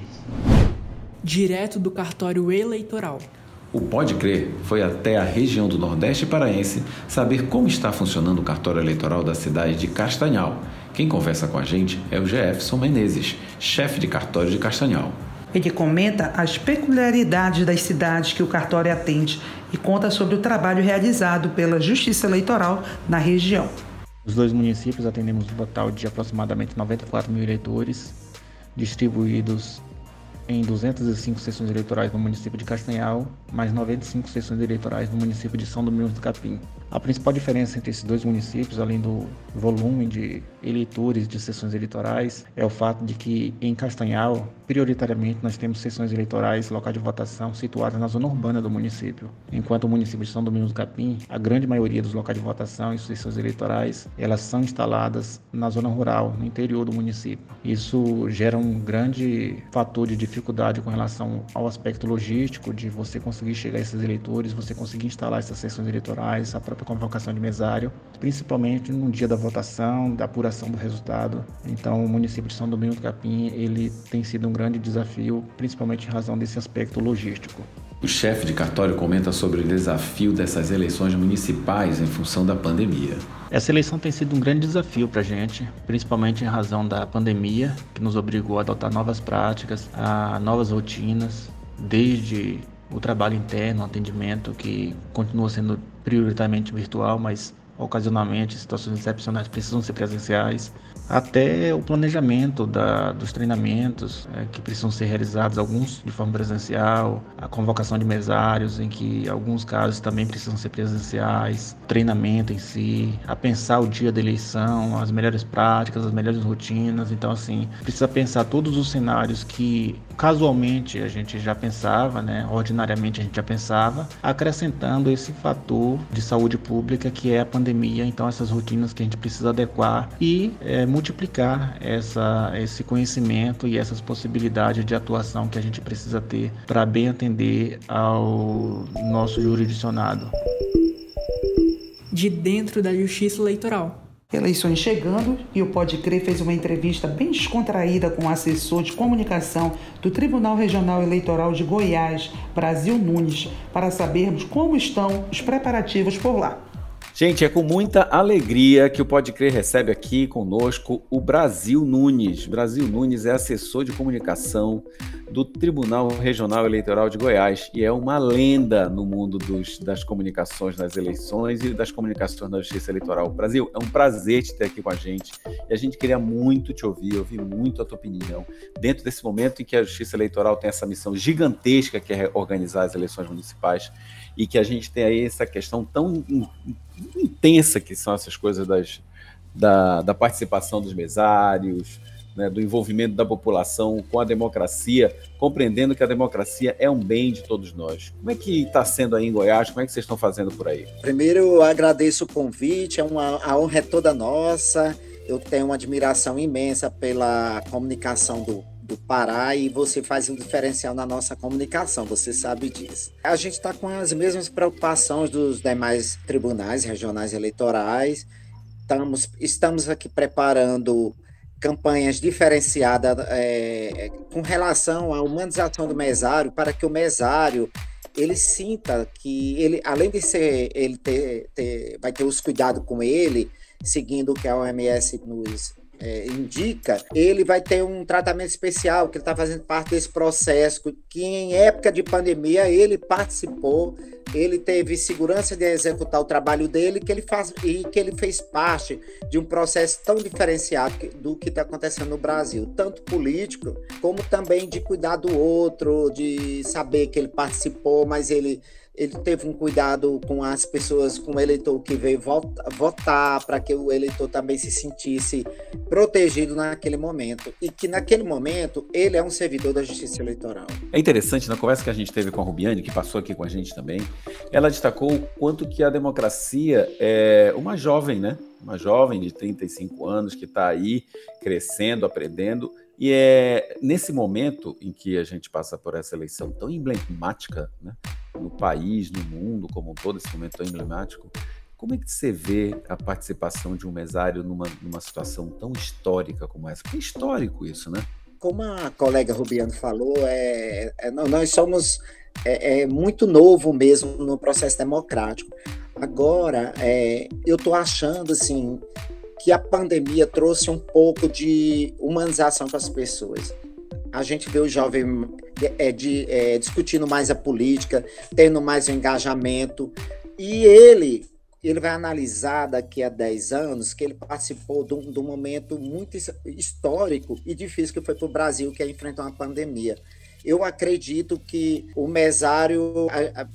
Direto 1.23 1.79
do 1.79 1.91
cartório 1.91 2.51
eleitoral. 2.51 3.19
O 3.73 3.81
Pode 3.81 4.15
Crer 4.15 4.49
foi 4.63 4.81
até 4.81 5.17
a 5.17 5.23
região 5.23 5.67
do 5.67 5.77
Nordeste 5.77 6.25
Paraense 6.25 6.81
saber 7.05 7.47
como 7.47 7.67
está 7.67 7.91
funcionando 7.91 8.39
o 8.39 8.43
cartório 8.43 8.79
eleitoral 8.79 9.25
da 9.25 9.35
cidade 9.35 9.75
de 9.75 9.87
Castanhal. 9.87 10.63
Quem 10.93 11.09
conversa 11.09 11.47
com 11.47 11.57
a 11.57 11.65
gente 11.65 11.99
é 12.09 12.17
o 12.17 12.25
Jefferson 12.25 12.77
Menezes, 12.77 13.35
chefe 13.59 13.99
de 13.99 14.07
cartório 14.07 14.49
de 14.49 14.57
Castanhal. 14.57 15.11
Ele 15.53 15.69
comenta 15.69 16.31
as 16.35 16.57
peculiaridades 16.57 17.65
das 17.65 17.81
cidades 17.81 18.31
que 18.31 18.41
o 18.41 18.47
cartório 18.47 18.91
atende 18.91 19.41
e 19.73 19.77
conta 19.77 20.09
sobre 20.09 20.35
o 20.35 20.39
trabalho 20.39 20.81
realizado 20.81 21.49
pela 21.49 21.79
Justiça 21.79 22.25
Eleitoral 22.25 22.83
na 23.07 23.17
região. 23.17 23.67
Os 24.25 24.33
dois 24.33 24.53
municípios 24.53 25.05
atendemos 25.05 25.45
um 25.51 25.55
total 25.55 25.91
de 25.91 26.07
aproximadamente 26.07 26.77
94 26.77 27.31
mil 27.31 27.43
eleitores, 27.43 28.13
distribuídos 28.75 29.81
em 30.47 30.61
205 30.61 31.39
sessões 31.39 31.69
eleitorais 31.69 32.11
no 32.11 32.19
município 32.19 32.57
de 32.57 32.63
Castanhal, 32.63 33.27
mais 33.51 33.73
95 33.73 34.29
sessões 34.29 34.61
eleitorais 34.61 35.09
no 35.09 35.17
município 35.17 35.57
de 35.57 35.65
São 35.65 35.83
Domingos 35.83 36.13
do 36.13 36.21
Capim. 36.21 36.59
A 36.89 36.99
principal 36.99 37.33
diferença 37.33 37.77
entre 37.77 37.91
esses 37.91 38.03
dois 38.03 38.23
municípios, 38.23 38.79
além 38.79 38.99
do 38.99 39.27
volume 39.53 40.05
de 40.05 40.41
eleitores 40.63 41.27
de 41.27 41.37
sessões 41.37 41.73
eleitorais, 41.73 42.45
é 42.55 42.63
o 42.63 42.69
fato 42.69 43.03
de 43.03 43.13
que 43.13 43.53
em 43.59 43.75
Castanhal, 43.75 44.47
prioritariamente, 44.65 45.39
nós 45.43 45.57
temos 45.57 45.79
sessões 45.79 46.13
eleitorais, 46.13 46.69
local 46.69 46.93
de 46.93 46.99
votação, 46.99 47.53
situadas 47.53 47.99
na 47.99 48.07
zona 48.07 48.27
urbana 48.27 48.61
do 48.61 48.69
município, 48.69 49.29
enquanto 49.51 49.83
o 49.83 49.89
município 49.89 50.25
de 50.25 50.31
São 50.31 50.43
Domingos 50.43 50.71
do 50.71 50.75
Capim, 50.75 51.17
a 51.27 51.37
grande 51.37 51.67
maioria 51.67 52.01
dos 52.01 52.13
locais 52.13 52.37
de 52.37 52.43
votação 52.43 52.93
e 52.93 52.97
sessões 52.97 53.37
eleitorais, 53.37 54.07
elas 54.17 54.39
são 54.39 54.61
instaladas 54.61 55.41
na 55.51 55.69
zona 55.69 55.89
rural, 55.89 56.33
no 56.39 56.45
interior 56.45 56.85
do 56.85 56.93
município. 56.93 57.45
Isso 57.65 58.29
gera 58.29 58.57
um 58.57 58.79
grande 58.79 59.61
fator 59.71 60.07
de 60.07 60.15
dificuldade 60.15 60.36
com 60.41 60.89
relação 60.89 61.45
ao 61.53 61.67
aspecto 61.67 62.07
logístico, 62.07 62.73
de 62.73 62.89
você 62.89 63.19
conseguir 63.19 63.55
chegar 63.55 63.77
a 63.77 63.81
esses 63.81 64.01
eleitores, 64.01 64.53
você 64.53 64.73
conseguir 64.73 65.07
instalar 65.07 65.39
essas 65.39 65.57
sessões 65.57 65.87
eleitorais, 65.87 66.55
a 66.55 66.59
própria 66.59 66.85
convocação 66.85 67.33
de 67.33 67.39
mesário, 67.39 67.91
principalmente 68.19 68.91
no 68.91 69.11
dia 69.11 69.27
da 69.27 69.35
votação, 69.35 70.13
da 70.13 70.25
apuração 70.25 70.69
do 70.69 70.77
resultado. 70.77 71.43
Então, 71.65 72.03
o 72.03 72.09
município 72.09 72.47
de 72.47 72.53
São 72.53 72.69
Domingos 72.69 72.97
do 72.97 73.01
Capim, 73.01 73.47
ele 73.47 73.91
tem 74.09 74.23
sido 74.23 74.47
um 74.47 74.53
grande 74.53 74.79
desafio, 74.79 75.43
principalmente 75.57 76.07
em 76.07 76.11
razão 76.11 76.37
desse 76.37 76.57
aspecto 76.57 76.99
logístico. 76.99 77.61
O 77.99 78.07
chefe 78.07 78.45
de 78.45 78.53
cartório 78.53 78.95
comenta 78.95 79.31
sobre 79.31 79.61
o 79.61 79.63
desafio 79.63 80.31
dessas 80.31 80.69
eleições 80.69 81.15
municipais 81.15 81.99
em 81.99 82.05
função 82.05 82.45
da 82.45 82.55
pandemia. 82.55 83.17
Essa 83.49 83.71
eleição 83.71 83.97
tem 83.97 84.11
sido 84.11 84.35
um 84.35 84.39
grande 84.39 84.67
desafio 84.67 85.07
para 85.07 85.21
a 85.21 85.23
gente, 85.23 85.67
principalmente 85.87 86.43
em 86.43 86.47
razão 86.47 86.87
da 86.87 87.07
pandemia, 87.07 87.75
que 87.95 88.01
nos 88.01 88.15
obrigou 88.15 88.59
a 88.59 88.61
adotar 88.61 88.93
novas 88.93 89.19
práticas, 89.19 89.89
a 89.95 90.39
novas 90.39 90.69
rotinas, 90.69 91.49
desde 91.79 92.59
o 92.91 92.99
trabalho 92.99 93.35
interno, 93.35 93.81
o 93.81 93.85
atendimento, 93.85 94.51
que 94.51 94.95
continua 95.11 95.49
sendo 95.49 95.79
prioritariamente 96.03 96.71
virtual, 96.71 97.17
mas 97.17 97.51
ocasionalmente, 97.77 98.57
situações 98.57 98.99
excepcionais 98.99 99.47
precisam 99.47 99.81
ser 99.81 99.93
presenciais, 99.93 100.73
até 101.09 101.73
o 101.73 101.81
planejamento 101.81 102.65
da, 102.65 103.13
dos 103.13 103.31
treinamentos 103.31 104.27
é, 104.33 104.45
que 104.51 104.59
precisam 104.59 104.91
ser 104.91 105.05
realizados, 105.05 105.57
alguns 105.57 106.01
de 106.03 106.11
forma 106.11 106.33
presencial, 106.33 107.23
a 107.37 107.47
convocação 107.47 107.97
de 107.97 108.03
mesários, 108.03 108.79
em 108.79 108.89
que 108.89 109.29
alguns 109.29 109.63
casos 109.63 110.01
também 110.01 110.25
precisam 110.25 110.57
ser 110.57 110.69
presenciais, 110.69 111.77
treinamento 111.87 112.51
em 112.51 112.57
si, 112.57 113.17
a 113.25 113.35
pensar 113.35 113.79
o 113.79 113.87
dia 113.87 114.11
da 114.11 114.19
eleição, 114.19 114.99
as 114.99 115.09
melhores 115.09 115.43
práticas, 115.43 116.05
as 116.05 116.11
melhores 116.11 116.43
rotinas. 116.43 117.11
Então, 117.11 117.31
assim, 117.31 117.69
precisa 117.83 118.07
pensar 118.07 118.43
todos 118.43 118.75
os 118.75 118.91
cenários 118.91 119.43
que 119.45 119.97
casualmente 120.17 120.99
a 120.99 121.07
gente 121.07 121.37
já 121.39 121.53
pensava, 121.53 122.21
né? 122.21 122.47
ordinariamente 122.51 123.21
a 123.21 123.23
gente 123.23 123.35
já 123.35 123.43
pensava, 123.43 124.09
acrescentando 124.21 125.11
esse 125.11 125.31
fator 125.31 125.99
de 126.11 126.21
saúde 126.21 126.57
pública 126.57 127.11
que 127.11 127.31
é 127.31 127.41
a 127.41 127.45
pandemia. 127.45 128.03
Então, 128.03 128.27
essas 128.27 128.49
rotinas 128.49 128.93
que 128.93 129.03
a 129.03 129.05
gente 129.05 129.17
precisa 129.17 129.49
adequar 129.49 130.09
e 130.19 130.53
é, 130.61 130.85
multiplicar 130.85 131.77
essa, 131.79 132.51
esse 132.55 132.83
conhecimento 132.83 133.67
e 133.67 133.77
essas 133.77 134.01
possibilidades 134.01 134.83
de 134.83 134.95
atuação 134.95 135.47
que 135.47 135.59
a 135.59 135.61
gente 135.61 135.79
precisa 135.79 136.19
ter 136.19 136.51
para 136.65 136.85
bem 136.85 137.09
atender 137.09 137.79
ao 137.87 138.85
nosso 139.11 139.41
jurisdicionado. 139.41 140.29
De 142.11 142.29
dentro 142.29 142.81
da 142.81 142.93
Justiça 142.93 143.41
Eleitoral. 143.41 144.06
Eleições 144.33 144.79
chegando 144.79 145.39
e 145.55 145.61
o 145.61 145.67
Pode 145.67 145.99
Crer 145.99 146.21
fez 146.21 146.41
uma 146.41 146.51
entrevista 146.51 147.07
bem 147.07 147.31
descontraída 147.31 148.09
com 148.09 148.25
o 148.25 148.29
assessor 148.29 148.83
de 148.83 148.91
comunicação 148.91 149.71
do 150.01 150.11
Tribunal 150.11 150.57
Regional 150.57 151.01
Eleitoral 151.01 151.53
de 151.53 151.63
Goiás, 151.63 152.29
Brasil 152.53 152.97
Nunes, 152.97 153.47
para 153.71 153.89
sabermos 153.89 154.43
como 154.43 154.75
estão 154.75 155.23
os 155.31 155.39
preparativos 155.39 156.17
por 156.17 156.37
lá. 156.37 156.66
Gente, 157.19 157.43
é 157.43 157.49
com 157.49 157.63
muita 157.63 158.03
alegria 158.03 158.91
que 158.91 159.01
o 159.01 159.05
Pode 159.05 159.33
Crer 159.33 159.51
recebe 159.51 159.91
aqui 159.91 160.27
conosco 160.27 161.01
o 161.09 161.19
Brasil 161.19 161.83
Nunes. 161.83 162.45
Brasil 162.45 162.87
Nunes 162.87 163.25
é 163.25 163.31
assessor 163.31 163.83
de 163.83 163.91
comunicação 163.91 164.83
do 165.31 165.43
Tribunal 165.43 166.09
Regional 166.09 166.63
Eleitoral 166.67 167.09
de 167.09 167.17
Goiás 167.17 167.71
e 167.73 167.83
é 167.83 167.91
uma 167.91 168.19
lenda 168.19 168.87
no 168.87 169.03
mundo 169.03 169.39
dos, 169.39 169.79
das 169.79 170.03
comunicações 170.03 170.77
nas 170.77 170.95
eleições 170.95 171.63
e 171.63 171.73
das 171.73 171.91
comunicações 171.91 172.51
na 172.51 172.59
Justiça 172.59 172.91
Eleitoral. 172.91 173.27
Brasil, 173.31 173.67
é 173.73 173.83
um 173.83 173.89
prazer 173.89 174.43
te 174.43 174.55
ter 174.55 174.65
aqui 174.65 174.83
com 174.83 174.91
a 174.91 174.95
gente 174.95 175.31
e 175.67 175.73
a 175.73 175.75
gente 175.75 175.97
queria 175.97 176.19
muito 176.19 176.71
te 176.71 176.85
ouvir, 176.85 177.17
ouvir 177.17 177.41
muito 177.41 177.81
a 177.81 177.85
tua 177.85 177.97
opinião 177.97 178.45
dentro 178.79 179.03
desse 179.03 179.23
momento 179.23 179.63
em 179.63 179.65
que 179.65 179.75
a 179.75 179.81
Justiça 179.81 180.15
Eleitoral 180.15 180.55
tem 180.55 180.69
essa 180.69 180.85
missão 180.85 181.15
gigantesca 181.15 181.99
que 181.99 182.13
é 182.13 182.29
organizar 182.35 182.83
as 182.83 182.93
eleições 182.93 183.27
municipais 183.27 183.91
e 184.37 184.45
que 184.45 184.59
a 184.59 184.63
gente 184.63 184.91
tem 184.91 185.03
aí 185.03 185.25
essa 185.25 185.45
questão 185.45 185.83
tão 185.83 186.23
intensa 187.15 187.79
que 187.79 187.95
são 187.95 188.13
essas 188.13 188.37
coisas 188.37 188.67
das, 188.67 189.01
da, 189.53 190.01
da 190.01 190.13
participação 190.13 190.79
dos 190.79 190.93
mesários, 190.93 191.99
né, 192.35 192.51
do 192.51 192.61
envolvimento 192.61 193.15
da 193.15 193.25
população 193.25 194.03
com 194.11 194.19
a 194.19 194.23
democracia, 194.23 195.13
compreendendo 195.39 195.95
que 195.95 196.03
a 196.03 196.07
democracia 196.07 196.75
é 196.77 196.87
um 196.87 196.99
bem 196.99 197.33
de 197.33 197.43
todos 197.43 197.73
nós. 197.73 198.13
Como 198.15 198.29
é 198.29 198.35
que 198.35 198.61
está 198.61 198.85
sendo 198.85 199.15
aí 199.15 199.25
em 199.25 199.31
Goiás? 199.31 199.69
Como 199.71 199.81
é 199.81 199.85
que 199.87 199.91
vocês 199.91 200.03
estão 200.03 200.15
fazendo 200.15 200.51
por 200.51 200.67
aí? 200.67 200.85
Primeiro, 201.01 201.63
agradeço 201.63 202.25
o 202.25 202.27
convite, 202.27 202.99
é 202.99 203.03
uma, 203.03 203.43
a 203.43 203.57
honra 203.57 203.79
é 203.79 203.81
toda 203.81 204.13
nossa. 204.13 204.95
Eu 205.27 205.39
tenho 205.39 205.65
uma 205.65 205.75
admiração 205.75 206.37
imensa 206.37 206.91
pela 206.91 207.61
comunicação 207.71 208.43
do 208.43 208.63
do 208.87 208.97
Pará 208.97 209.53
e 209.53 209.67
você 209.67 210.01
faz 210.01 210.29
um 210.29 210.35
diferencial 210.35 210.95
na 210.95 211.05
nossa 211.05 211.35
comunicação, 211.35 212.05
você 212.05 212.31
sabe 212.31 212.69
disso. 212.69 213.11
A 213.21 213.35
gente 213.35 213.53
está 213.53 213.73
com 213.73 213.87
as 213.89 214.13
mesmas 214.13 214.47
preocupações 214.47 215.29
dos 215.29 215.61
demais 215.61 216.17
tribunais 216.25 216.85
regionais 216.85 217.33
eleitorais. 217.33 218.25
Estamos, 218.81 219.29
estamos 219.41 219.89
aqui 219.89 220.07
preparando 220.07 221.13
campanhas 221.59 222.21
diferenciadas 222.21 223.17
é, 223.29 224.09
com 224.31 224.41
relação 224.41 225.13
à 225.13 225.21
humanização 225.21 225.85
do 225.85 225.95
mesário, 225.95 226.51
para 226.51 226.71
que 226.71 226.85
o 226.85 226.89
mesário 226.89 227.69
ele 228.15 228.35
sinta 228.35 229.07
que 229.13 229.61
ele, 229.61 229.81
além 229.83 230.09
de 230.09 230.21
ser, 230.21 230.71
ele 230.73 230.97
ter, 230.97 231.49
ter 231.53 231.99
vai 232.01 232.11
ter 232.13 232.23
os 232.23 232.39
cuidados 232.39 232.83
com 232.85 233.03
ele, 233.03 233.51
seguindo 233.83 234.31
o 234.31 234.33
que 234.33 234.47
a 234.47 234.55
OMS 234.55 235.21
nos 235.25 235.75
é, 235.99 236.25
indica, 236.27 237.03
ele 237.13 237.43
vai 237.43 237.61
ter 237.61 237.83
um 237.83 238.05
tratamento 238.05 238.49
especial, 238.49 239.09
que 239.09 239.17
ele 239.17 239.21
está 239.23 239.35
fazendo 239.35 239.63
parte 239.63 239.91
desse 239.91 240.09
processo, 240.09 240.95
que 241.09 241.23
em 241.23 241.53
época 241.55 241.91
de 241.91 242.03
pandemia 242.03 242.69
ele 242.69 242.97
participou, 242.97 243.97
ele 244.33 244.59
teve 244.59 244.95
segurança 244.97 245.55
de 245.55 245.65
executar 245.65 246.21
o 246.21 246.25
trabalho 246.25 246.67
dele, 246.67 246.99
que 246.99 247.11
ele 247.11 247.21
faz 247.21 247.53
e 247.63 247.83
que 247.85 247.99
ele 247.99 248.11
fez 248.11 248.41
parte 248.41 248.99
de 249.29 249.39
um 249.39 249.45
processo 249.45 249.99
tão 250.03 250.15
diferenciado 250.15 251.09
do 251.15 251.35
que 251.35 251.49
está 251.49 251.61
acontecendo 251.61 252.09
no 252.09 252.17
Brasil, 252.17 252.71
tanto 252.75 253.01
político 253.03 253.75
como 254.01 254.21
também 254.23 254.67
de 254.67 254.79
cuidar 254.81 255.15
do 255.15 255.37
outro, 255.37 256.11
de 256.11 256.63
saber 256.63 257.07
que 257.07 257.17
ele 257.17 257.29
participou, 257.29 258.05
mas 258.05 258.29
ele 258.29 258.61
ele 258.97 259.13
teve 259.19 259.47
um 259.47 259.53
cuidado 259.53 260.19
com 260.27 260.43
as 260.43 260.65
pessoas, 260.65 261.19
com 261.19 261.35
o 261.35 261.39
eleitor 261.39 261.79
que 261.81 261.95
veio 261.95 262.19
votar, 262.19 263.45
para 263.45 263.59
que 263.59 263.75
o 263.75 263.91
eleitor 263.91 264.27
também 264.27 264.57
se 264.57 264.71
sentisse 264.71 265.45
protegido 265.87 266.55
naquele 266.55 266.97
momento. 266.97 267.53
E 267.61 267.69
que 267.69 267.87
naquele 267.87 268.23
momento 268.23 268.87
ele 268.91 269.15
é 269.15 269.23
um 269.23 269.29
servidor 269.29 269.71
da 269.73 269.83
justiça 269.83 270.21
eleitoral. 270.21 270.65
É 270.91 270.97
interessante, 270.97 271.47
na 271.47 271.55
conversa 271.55 271.83
que 271.83 271.89
a 271.91 271.93
gente 271.93 272.11
teve 272.11 272.31
com 272.31 272.41
a 272.41 272.43
Rubiane, 272.43 272.81
que 272.81 272.91
passou 272.91 273.19
aqui 273.19 273.35
com 273.35 273.43
a 273.43 273.47
gente 273.47 273.75
também, 273.75 273.99
ela 274.51 274.69
destacou 274.69 275.13
o 275.13 275.19
quanto 275.37 275.67
que 275.67 275.83
a 275.83 275.89
democracia 275.91 276.89
é 276.99 277.53
uma 277.55 277.77
jovem, 277.77 278.19
né? 278.19 278.37
Uma 278.59 278.77
jovem 278.79 279.21
de 279.21 279.31
35 279.31 280.07
anos 280.07 280.33
que 280.33 280.45
está 280.45 280.67
aí 280.67 281.03
crescendo, 281.39 282.05
aprendendo 282.05 282.71
e 282.97 283.11
é 283.11 283.77
nesse 283.81 284.11
momento 284.11 284.75
em 284.81 284.91
que 284.91 285.17
a 285.17 285.23
gente 285.23 285.49
passa 285.49 285.77
por 285.77 285.95
essa 285.95 286.15
eleição 286.15 286.51
tão 286.51 286.69
emblemática, 286.69 287.71
né, 287.81 287.95
no 288.33 288.49
país, 288.49 289.11
no 289.11 289.23
mundo 289.23 289.67
como 289.73 289.91
um 289.91 289.95
todo, 289.95 290.17
esse 290.17 290.31
momento 290.33 290.57
tão 290.57 290.65
emblemático, 290.65 291.29
como 291.77 291.93
é 291.93 291.97
que 291.97 292.11
você 292.11 292.31
vê 292.31 292.75
a 292.89 292.97
participação 292.97 293.75
de 293.75 293.87
um 293.87 293.91
mesário 293.91 294.43
numa, 294.43 294.65
numa 294.81 294.99
situação 294.99 295.47
tão 295.47 295.71
histórica 295.73 296.47
como 296.47 296.67
essa? 296.67 296.81
Porque 296.81 296.97
é 296.97 296.99
histórico 296.99 297.67
isso, 297.67 297.91
né? 297.91 298.03
Como 298.39 298.63
a 298.63 298.89
colega 298.89 299.33
Rubiano 299.33 299.71
falou, 299.71 300.15
é, 300.19 300.91
é 300.97 301.11
nós 301.11 301.51
somos 301.51 301.99
é, 302.43 302.81
é, 302.81 302.87
muito 302.87 303.27
novo 303.27 303.71
mesmo 303.71 304.17
no 304.17 304.37
processo 304.39 304.77
democrático. 304.77 305.55
Agora, 305.95 306.73
é, 306.79 307.27
eu 307.45 307.55
estou 307.55 307.75
achando 307.75 308.31
assim 308.31 308.79
que 309.39 309.51
a 309.51 309.59
pandemia 309.59 310.25
trouxe 310.25 310.69
um 310.69 310.79
pouco 310.79 311.27
de 311.27 311.93
humanização 311.99 312.67
para 312.67 312.77
as 312.77 312.89
pessoas. 312.89 313.53
A 314.11 314.23
gente 314.23 314.49
vê 314.49 314.59
o 314.59 314.67
jovem 314.67 315.29
é, 315.77 315.91
de, 315.91 316.25
é, 316.29 316.57
discutindo 316.57 317.07
mais 317.07 317.29
a 317.29 317.35
política, 317.35 318.05
tendo 318.35 318.61
mais 318.61 318.87
o 318.87 318.91
engajamento, 318.91 319.91
e 320.37 320.63
ele 320.65 321.25
ele 321.63 321.79
vai 321.79 321.89
analisar 321.89 322.67
daqui 322.67 323.03
a 323.03 323.09
10 323.09 323.51
anos 323.51 323.93
que 323.93 324.03
ele 324.03 324.13
participou 324.13 324.83
de 324.83 324.93
um, 324.93 325.11
de 325.11 325.19
um 325.19 325.23
momento 325.23 325.77
muito 325.77 326.15
histórico 326.45 327.39
e 327.45 327.55
difícil 327.55 327.93
que 327.93 328.05
foi 328.05 328.15
para 328.15 328.25
o 328.25 328.31
Brasil, 328.31 328.71
que 328.71 328.81
é 328.81 328.89
enfrentar 328.89 329.23
uma 329.23 329.31
pandemia. 329.31 329.97
Eu 330.47 330.63
acredito 330.63 331.37
que 331.37 331.89
o 331.93 332.07
mesário 332.07 333.07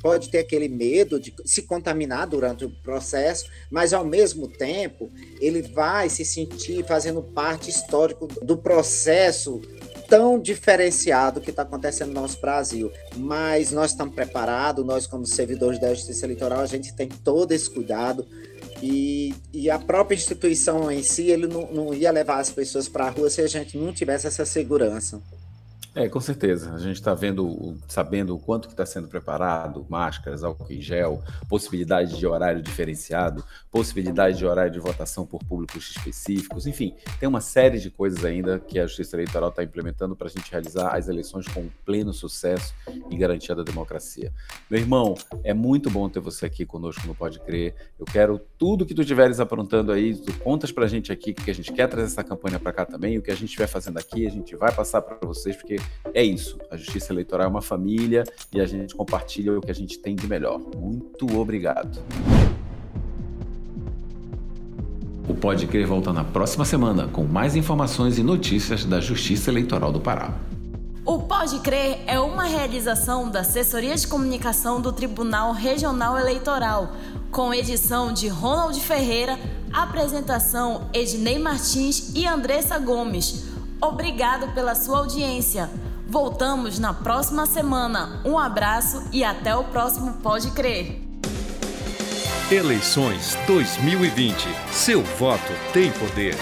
pode 0.03 0.29
ter 0.29 0.41
aquele 0.41 0.69
medo 0.69 1.19
de 1.19 1.35
se 1.43 1.63
contaminar 1.63 2.27
durante 2.27 2.67
o 2.67 2.71
processo, 2.71 3.47
mas 3.71 3.95
ao 3.95 4.05
mesmo 4.05 4.47
tempo 4.47 5.11
ele 5.41 5.63
vai 5.63 6.11
se 6.11 6.23
sentir 6.23 6.85
fazendo 6.85 7.23
parte 7.23 7.71
histórico 7.71 8.29
do 8.45 8.59
processo 8.59 9.63
tão 10.07 10.39
diferenciado 10.39 11.41
que 11.41 11.49
está 11.49 11.63
acontecendo 11.63 12.09
no 12.09 12.21
nosso 12.21 12.39
Brasil. 12.39 12.93
Mas 13.17 13.73
nós 13.73 13.93
estamos 13.93 14.15
preparados, 14.15 14.85
nós, 14.85 15.07
como 15.07 15.25
servidores 15.25 15.79
da 15.79 15.95
Justiça 15.95 16.27
Eleitoral, 16.27 16.61
a 16.61 16.67
gente 16.67 16.95
tem 16.95 17.09
todo 17.09 17.53
esse 17.53 17.71
cuidado. 17.71 18.27
E, 18.83 19.33
e 19.51 19.71
a 19.71 19.79
própria 19.79 20.15
instituição 20.15 20.91
em 20.91 21.03
si, 21.03 21.31
ele 21.31 21.47
não, 21.47 21.73
não 21.73 21.95
ia 21.95 22.11
levar 22.11 22.39
as 22.39 22.51
pessoas 22.51 22.87
para 22.87 23.07
a 23.07 23.11
rua 23.11 23.31
se 23.31 23.41
a 23.41 23.47
gente 23.47 23.79
não 23.79 23.95
tivesse 23.95 24.27
essa 24.27 24.45
segurança. 24.45 25.23
É, 25.95 26.09
com 26.09 26.21
certeza. 26.21 26.73
A 26.73 26.79
gente 26.79 26.97
está 26.97 27.13
vendo, 27.13 27.77
sabendo 27.87 28.35
o 28.35 28.39
quanto 28.39 28.67
que 28.67 28.73
está 28.73 28.87
sendo 28.87 29.09
preparado, 29.09 29.85
máscaras, 29.91 30.43
álcool 30.43 30.73
em 30.73 30.81
gel, 30.81 31.23
possibilidade 31.51 32.17
de 32.17 32.27
horário 32.27 32.63
diferenciado, 32.63 33.45
possibilidade 33.71 34.39
de 34.39 34.47
horário 34.47 34.73
de 34.73 34.79
votação 34.79 35.27
por 35.27 35.45
públicos 35.45 35.91
específicos, 35.95 36.67
enfim, 36.67 36.95
tem 37.21 37.29
uma 37.29 37.43
série 37.43 37.79
de 37.79 37.91
coisas 37.91 38.25
ainda 38.25 38.59
que 38.59 38.79
a 38.79 38.87
Justiça 38.87 39.17
Eleitoral 39.17 39.51
está 39.51 39.63
implementando 39.63 40.17
para 40.17 40.29
a 40.29 40.31
gente 40.31 40.51
realizar 40.51 40.97
as 40.97 41.09
eleições 41.09 41.47
com 41.47 41.69
pleno 41.85 42.13
sucesso 42.15 42.75
e 43.11 43.17
garantia 43.17 43.55
da 43.55 43.63
democracia. 43.63 44.33
Meu 44.71 44.81
irmão, 44.81 45.15
é 45.45 45.53
muito 45.53 45.91
bom 45.91 46.09
ter 46.09 46.21
você 46.21 46.47
aqui 46.47 46.65
conosco 46.65 47.07
no 47.07 47.15
Pode 47.15 47.39
Crer. 47.41 47.75
Eu 47.99 48.07
quero 48.07 48.41
tudo 48.57 48.87
que 48.87 48.95
tu 48.95 49.03
estiveres 49.03 49.41
aprontando 49.41 49.93
aí, 49.93 50.17
tu 50.17 50.33
contas 50.39 50.73
para 50.73 50.87
a 50.87 50.89
gente 50.89 51.13
aqui 51.13 51.35
que 51.35 51.51
a 51.51 51.55
gente 51.55 51.71
quer 51.71 51.87
trazer 51.87 52.07
essa 52.07 52.25
campanha 52.25 52.59
para 52.59 52.73
cá 52.73 52.87
também, 52.87 53.19
o 53.19 53.23
que 53.23 53.31
a 53.31 53.35
gente 53.35 53.47
estiver 53.51 53.67
fazendo 53.67 53.99
aqui, 53.99 54.27
a 54.27 54.31
gente 54.31 54.57
vai 54.57 54.73
passar 54.73 55.03
para 55.03 55.19
vocês, 55.27 55.55
porque 55.55 55.82
é 56.15 56.23
isso. 56.23 56.59
A 56.71 56.77
justiça 56.77 57.13
eleitoral 57.13 57.47
é 57.47 57.51
uma 57.51 57.63
família 57.63 58.25
e 58.53 58.61
a 58.61 58.67
gente 58.67 58.95
compartilha 58.95 59.59
o 59.59 59.61
que 59.61 59.71
a 59.71 59.75
gente 59.75 59.99
tem 59.99 60.15
de 60.15 60.27
melhor. 60.27 60.59
Muito 60.59 61.39
obrigado. 61.39 61.99
O 65.29 65.35
Pode 65.35 65.67
Crer 65.67 65.87
volta 65.87 66.13
na 66.13 66.25
próxima 66.25 66.65
semana 66.65 67.09
com 67.09 67.25
mais 67.25 67.55
informações 67.55 68.19
e 68.19 68.23
notícias 68.23 68.85
da 68.85 69.01
Justiça 69.01 69.51
Eleitoral 69.51 69.93
do 69.93 70.01
Pará. 70.01 70.35
O 71.05 71.19
Pode 71.21 71.59
Crer 71.61 72.01
é 72.07 72.21
uma 72.21 72.45
realização 72.45 73.29
da 73.31 73.41
Assessoria 73.41 73.97
de 73.97 74.07
Comunicação 74.07 74.81
do 74.81 74.93
Tribunal 74.93 75.53
Regional 75.53 76.19
Eleitoral, 76.19 76.93
com 77.31 77.53
edição 77.53 78.13
de 78.13 78.29
Ronald 78.29 78.79
Ferreira, 78.79 79.39
apresentação 79.73 80.89
Ednei 80.93 81.39
Martins 81.39 82.13
e 82.15 82.27
Andressa 82.27 82.79
Gomes. 82.79 83.52
Obrigado 83.83 84.55
pela 84.55 84.77
sua 84.77 84.99
audiência. 84.99 85.69
Voltamos 86.09 86.79
na 86.79 86.95
próxima 86.95 87.47
semana. 87.47 88.23
Um 88.25 88.39
abraço 88.39 89.03
e 89.13 89.25
até 89.25 89.57
o 89.57 89.65
próximo 89.65 90.13
Pode 90.23 90.53
Crer. 90.53 91.01
Eleições 92.49 93.37
2020. 93.47 94.47
Seu 94.71 95.03
voto 95.03 95.53
tem 95.73 95.91
poder. 95.93 96.37